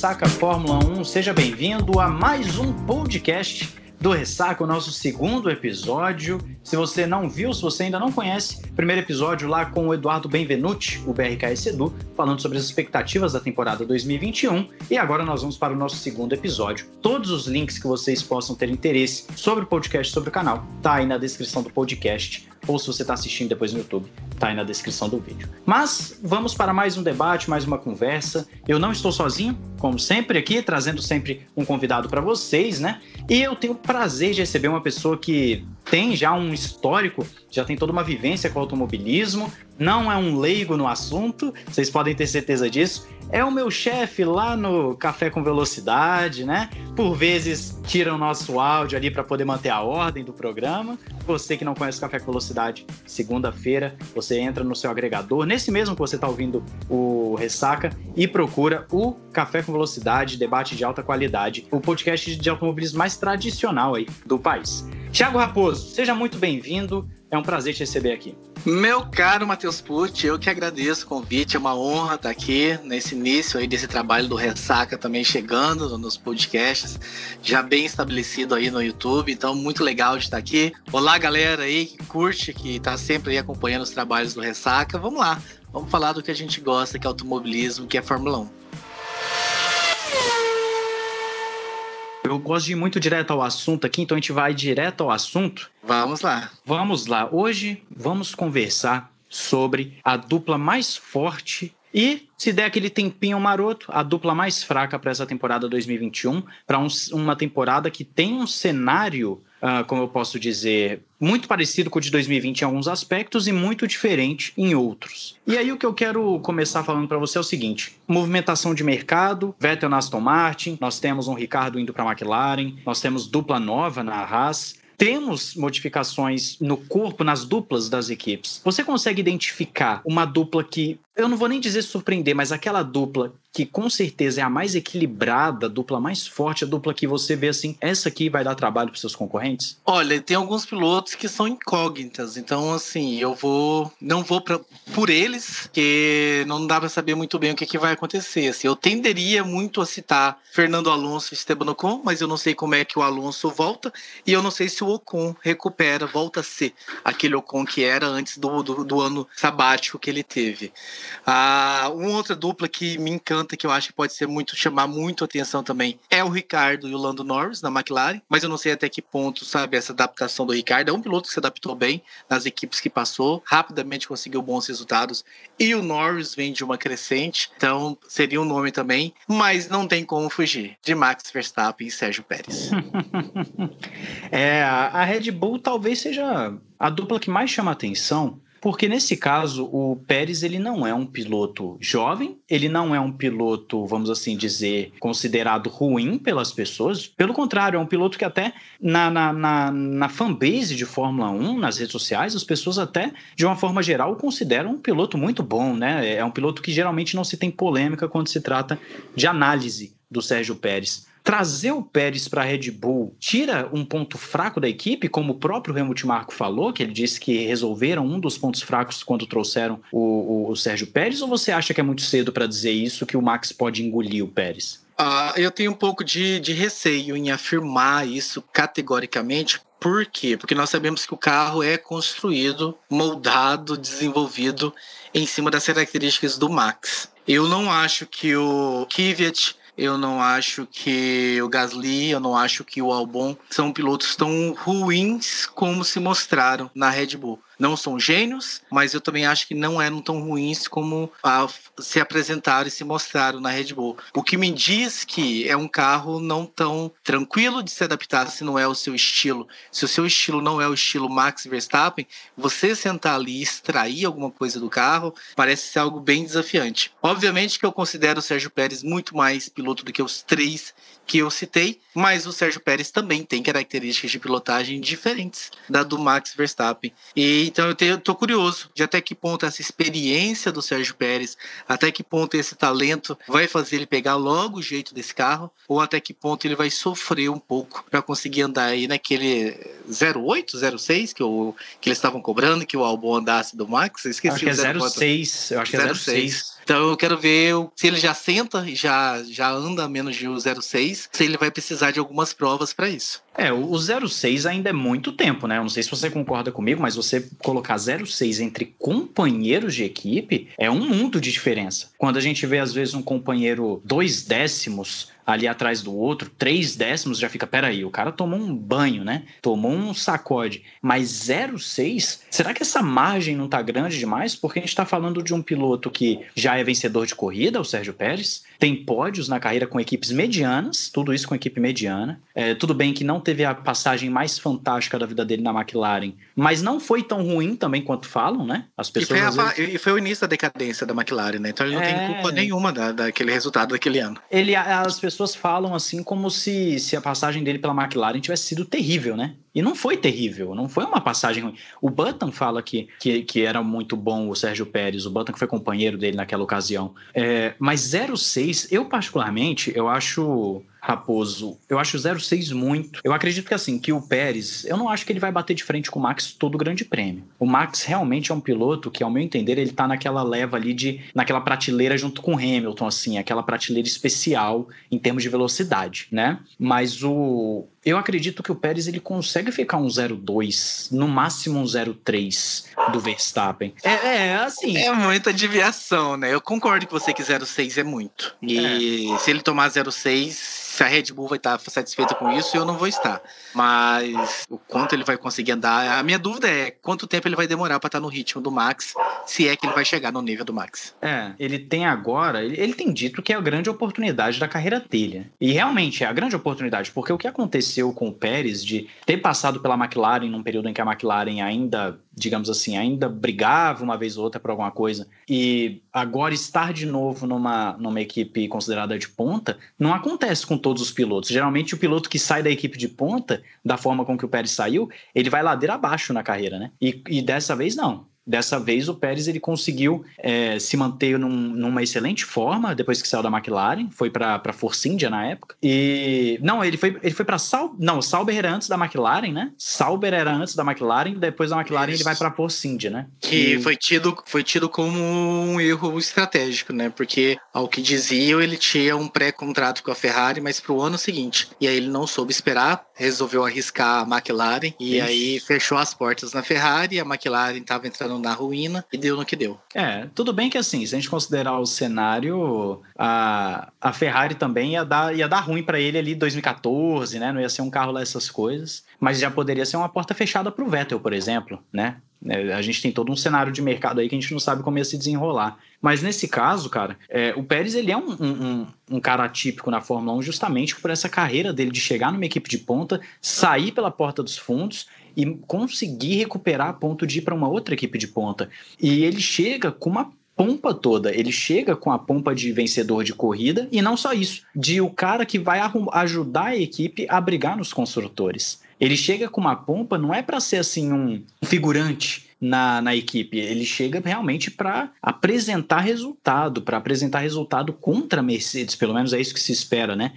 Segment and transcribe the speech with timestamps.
[0.00, 3.68] Ressaca Fórmula 1, seja bem-vindo a mais um podcast
[4.00, 6.38] do Ressaca, o nosso segundo episódio.
[6.64, 10.26] Se você não viu, se você ainda não conhece, primeiro episódio lá com o Eduardo
[10.26, 14.70] Benvenuti, o BRKS Edu, falando sobre as expectativas da temporada 2021.
[14.90, 16.86] E agora nós vamos para o nosso segundo episódio.
[17.02, 20.94] Todos os links que vocês possam ter interesse sobre o podcast, sobre o canal, tá
[20.94, 24.54] aí na descrição do podcast ou se você está assistindo depois no YouTube, tá aí
[24.54, 25.48] na descrição do vídeo.
[25.64, 28.46] Mas vamos para mais um debate, mais uma conversa.
[28.66, 33.00] Eu não estou sozinho, como sempre aqui, trazendo sempre um convidado para vocês, né?
[33.28, 37.64] E eu tenho o prazer de receber uma pessoa que tem já um histórico, já
[37.64, 39.50] tem toda uma vivência com automobilismo,
[39.80, 43.08] não é um leigo no assunto, vocês podem ter certeza disso.
[43.32, 46.68] É o meu chefe lá no Café com Velocidade, né?
[46.96, 50.98] Por vezes tira o nosso áudio ali para poder manter a ordem do programa.
[51.26, 55.94] Você que não conhece Café com Velocidade, segunda-feira você entra no seu agregador, nesse mesmo
[55.94, 61.02] que você está ouvindo o Ressaca, e procura o Café com Velocidade, debate de alta
[61.02, 64.88] qualidade, o podcast de automobilismo mais tradicional aí do país.
[65.12, 67.08] Tiago Raposo, seja muito bem-vindo.
[67.30, 68.36] É um prazer te receber aqui.
[68.66, 73.14] Meu caro Matheus Pucci, eu que agradeço o convite, é uma honra estar aqui nesse
[73.14, 77.00] início aí desse trabalho do Ressaca também chegando nos podcasts,
[77.42, 80.74] já bem estabelecido aí no YouTube, então muito legal de estar aqui.
[80.92, 85.20] Olá galera aí que curte, que está sempre aí acompanhando os trabalhos do Ressaca, vamos
[85.20, 85.40] lá,
[85.72, 88.59] vamos falar do que a gente gosta, que é automobilismo, que é Fórmula 1.
[92.30, 95.10] Eu gosto de ir muito direto ao assunto aqui, então a gente vai direto ao
[95.10, 95.68] assunto.
[95.82, 96.48] Vamos lá.
[96.64, 97.28] Vamos lá.
[97.28, 104.02] Hoje vamos conversar sobre a dupla mais forte e, se der aquele tempinho maroto, a
[104.02, 109.42] dupla mais fraca para essa temporada 2021, para um, uma temporada que tem um cenário
[109.60, 113.52] uh, como eu posso dizer, muito parecido com o de 2020 em alguns aspectos e
[113.52, 115.36] muito diferente em outros.
[115.46, 118.82] E aí o que eu quero começar falando para você é o seguinte: movimentação de
[118.82, 123.26] mercado, Vettel na Aston Martin, nós temos um Ricardo indo para a McLaren, nós temos
[123.26, 128.60] dupla nova na Haas, temos modificações no corpo, nas duplas das equipes.
[128.62, 133.32] Você consegue identificar uma dupla que, eu não vou nem dizer surpreender, mas aquela dupla
[133.52, 137.34] que com certeza é a mais equilibrada, a dupla mais forte, a dupla que você
[137.34, 139.76] vê assim, essa aqui vai dar trabalho para seus concorrentes?
[139.84, 144.60] Olha, tem alguns pilotos que são incógnitas, então assim, eu vou não vou pra,
[144.94, 148.48] por eles, que não dá para saber muito bem o que, que vai acontecer.
[148.48, 152.54] Assim, eu tenderia muito a citar Fernando Alonso e Esteban Ocon, mas eu não sei
[152.54, 153.92] como é que o Alonso volta
[154.26, 156.72] e eu não sei se o Ocon recupera, volta a ser
[157.04, 160.72] aquele Ocon que era antes do, do, do ano sabático que ele teve.
[161.26, 164.86] Ah, uma outra dupla que me encanta que eu acho que pode ser muito chamar
[164.86, 168.56] muito atenção também é o Ricardo e o Lando Norris na McLaren, mas eu não
[168.56, 170.90] sei até que ponto, sabe, essa adaptação do Ricardo.
[170.90, 175.24] É um piloto que se adaptou bem nas equipes que passou, rapidamente conseguiu bons resultados
[175.58, 180.04] e o Norris vem de uma crescente, então seria um nome também, mas não tem
[180.04, 182.70] como fugir de Max Verstappen e Sérgio Pérez.
[184.30, 189.64] é, a Red Bull talvez seja a dupla que mais chama atenção porque nesse caso,
[189.64, 194.36] o Pérez ele não é um piloto jovem, ele não é um piloto, vamos assim
[194.36, 197.06] dizer, considerado ruim pelas pessoas.
[197.06, 201.58] Pelo contrário, é um piloto que até na, na, na, na fanbase de Fórmula 1,
[201.58, 205.42] nas redes sociais, as pessoas até, de uma forma geral, o consideram um piloto muito
[205.42, 206.14] bom, né?
[206.14, 208.78] É um piloto que geralmente não se tem polêmica quando se trata
[209.16, 214.18] de análise do Sérgio Pérez trazer o Pérez para a Red Bull tira um ponto
[214.18, 218.18] fraco da equipe, como o próprio Helmut Marko falou, que ele disse que resolveram um
[218.18, 221.84] dos pontos fracos quando trouxeram o, o, o Sérgio Pérez, ou você acha que é
[221.84, 224.80] muito cedo para dizer isso, que o Max pode engolir o Pérez?
[225.00, 230.36] Uh, eu tenho um pouco de, de receio em afirmar isso categoricamente, por quê?
[230.36, 234.74] Porque nós sabemos que o carro é construído, moldado, desenvolvido
[235.14, 237.10] em cima das características do Max.
[237.26, 242.62] Eu não acho que o Kvyat eu não acho que o Gasly, eu não acho
[242.62, 248.00] que o Albon são pilotos tão ruins como se mostraram na Red Bull não são
[248.00, 251.46] gênios, mas eu também acho que não eram tão ruins como a,
[251.78, 253.98] se apresentaram e se mostraram na Red Bull.
[254.14, 258.42] O que me diz que é um carro não tão tranquilo de se adaptar se
[258.42, 259.46] não é o seu estilo.
[259.70, 264.06] Se o seu estilo não é o estilo Max Verstappen, você sentar ali e extrair
[264.06, 266.92] alguma coisa do carro parece ser algo bem desafiante.
[267.02, 270.72] Obviamente que eu considero o Sérgio Pérez muito mais piloto do que os três
[271.10, 275.98] que eu citei, mas o Sérgio Pérez também tem características de pilotagem diferentes da do
[275.98, 276.92] Max Verstappen.
[277.16, 280.94] E então eu, tenho, eu tô curioso de até que ponto essa experiência do Sérgio
[280.94, 281.36] Pérez,
[281.68, 285.80] até que ponto esse talento vai fazer ele pegar logo o jeito desse carro, ou
[285.80, 289.58] até que ponto ele vai sofrer um pouco para conseguir andar aí naquele
[289.88, 291.24] 08, 06 que,
[291.80, 294.04] que eles estavam cobrando, que o Albon andasse do Max.
[294.04, 296.59] Eu esqueci acho que é 06, eu acho que é 06.
[296.70, 301.24] Então eu quero ver se ele já senta já, já anda menos de 0,6, se
[301.24, 303.20] ele vai precisar de algumas provas para isso.
[303.36, 305.58] É, o 06 ainda é muito tempo, né?
[305.58, 310.48] Eu não sei se você concorda comigo, mas você colocar 06 entre companheiros de equipe
[310.58, 311.90] é um mundo de diferença.
[311.96, 316.74] Quando a gente vê, às vezes, um companheiro dois décimos ali atrás do outro, três
[316.76, 319.24] décimos, já fica, peraí, o cara tomou um banho, né?
[319.40, 320.62] Tomou um sacode.
[320.82, 324.34] Mas 0,6, será que essa margem não tá grande demais?
[324.34, 327.64] Porque a gente tá falando de um piloto que já é vencedor de corrida, o
[327.64, 332.20] Sérgio Pérez, tem pódios na carreira com equipes medianas, tudo isso com equipe mediana.
[332.34, 336.12] É, tudo bem que não teve a passagem mais fantástica da vida dele na McLaren,
[336.34, 338.66] mas não foi tão ruim também quanto falam, né?
[338.76, 339.18] As pessoas.
[339.18, 339.74] E foi, a, vezes...
[339.74, 341.50] e foi o início da decadência da McLaren, né?
[341.50, 341.92] Então ele não é...
[341.92, 344.18] tem culpa nenhuma da, daquele resultado daquele ano.
[344.30, 348.64] Ele, as pessoas falam assim como se, se a passagem dele pela McLaren tivesse sido
[348.64, 349.34] terrível, né?
[349.54, 351.54] E não foi terrível, não foi uma passagem ruim.
[351.80, 355.38] O Button fala que, que, que era muito bom o Sérgio Pérez, o Button que
[355.38, 356.94] foi companheiro dele naquela ocasião.
[357.14, 363.00] É, mas 06, eu particularmente, eu acho Raposo, eu acho o 06 muito.
[363.04, 365.62] Eu acredito que assim, que o Pérez, eu não acho que ele vai bater de
[365.62, 367.24] frente com o Max todo o grande prêmio.
[367.38, 370.72] O Max realmente é um piloto que, ao meu entender, ele tá naquela leva ali
[370.72, 371.00] de.
[371.14, 376.40] naquela prateleira junto com o Hamilton, assim, aquela prateleira especial em termos de velocidade, né?
[376.58, 381.64] Mas o, eu acredito que o Pérez ele consegue ficar um 0,2, no máximo um
[381.64, 383.74] 0,3 do Verstappen.
[383.82, 384.76] É, é, assim.
[384.76, 386.32] É muita deviação, né?
[386.32, 388.36] Eu concordo que você que 0,6 é muito.
[388.42, 389.18] E é.
[389.18, 392.78] se ele tomar 0,6 se a Red Bull vai estar satisfeita com isso, eu não
[392.78, 393.20] vou estar.
[393.54, 397.46] Mas o quanto ele vai conseguir andar, a minha dúvida é quanto tempo ele vai
[397.46, 398.94] demorar para estar no ritmo do Max,
[399.26, 400.94] se é que ele vai chegar no nível do Max.
[401.02, 404.80] É, ele tem agora, ele, ele tem dito que é a grande oportunidade da carreira
[404.80, 405.30] dele.
[405.38, 409.18] E realmente é a grande oportunidade, porque o que aconteceu com o Pérez de ter
[409.18, 413.96] passado pela McLaren num período em que a McLaren ainda digamos assim, ainda brigava uma
[413.96, 418.98] vez ou outra por alguma coisa, e agora estar de novo numa, numa equipe considerada
[418.98, 421.30] de ponta, não acontece com todos os pilotos.
[421.30, 424.50] Geralmente, o piloto que sai da equipe de ponta, da forma com que o Pérez
[424.50, 426.72] saiu, ele vai ladeira abaixo na carreira, né?
[426.80, 428.09] E, e dessa vez, não.
[428.26, 433.08] Dessa vez o Pérez ele conseguiu é, se manter num, numa excelente forma depois que
[433.08, 435.56] saiu da McLaren, foi para Force India na época.
[435.62, 439.52] E não, ele foi ele foi para Sal, não, Sauber era antes da McLaren, né?
[439.56, 441.98] Sauber era antes da McLaren, depois da McLaren Isso.
[441.98, 443.06] ele vai para Force India, né?
[443.20, 443.62] Que e...
[443.62, 446.90] foi tido foi tido como um erro estratégico, né?
[446.90, 450.98] Porque ao que diziam, ele tinha um pré-contrato com a Ferrari, mas para o ano
[450.98, 451.48] seguinte.
[451.60, 456.34] E aí ele não soube esperar, resolveu arriscar a McLaren e aí fechou as portas
[456.34, 459.58] na Ferrari, a McLaren estava entrando na ruína e deu no que deu.
[459.74, 464.72] É, tudo bem que assim, se a gente considerar o cenário, a, a Ferrari também
[464.72, 467.32] ia dar, ia dar ruim para ele ali 2014, né?
[467.32, 470.52] Não ia ser um carro lá essas coisas, mas já poderia ser uma porta fechada
[470.52, 471.96] para o Vettel, por exemplo, né?
[472.26, 474.62] É, a gente tem todo um cenário de mercado aí que a gente não sabe
[474.62, 475.58] como ia se desenrolar.
[475.80, 479.80] Mas nesse caso, cara, é, o Pérez ele é um, um, um, cara atípico na
[479.80, 483.90] Fórmula 1 justamente por essa carreira dele de chegar numa equipe de ponta, sair pela
[483.90, 484.86] porta dos fundos
[485.16, 488.50] e conseguir recuperar a ponto de ir para uma outra equipe de ponta.
[488.78, 491.14] E ele chega com uma pompa toda.
[491.14, 494.88] Ele chega com a pompa de vencedor de corrida e não só isso, de o
[494.88, 495.60] cara que vai
[495.92, 498.60] ajudar a equipe a brigar nos construtores.
[498.80, 503.38] Ele chega com uma pompa, não é para ser assim um figurante na, na equipe,
[503.38, 509.20] ele chega realmente para apresentar resultado, para apresentar resultado contra a Mercedes, pelo menos é
[509.20, 510.12] isso que se espera, né?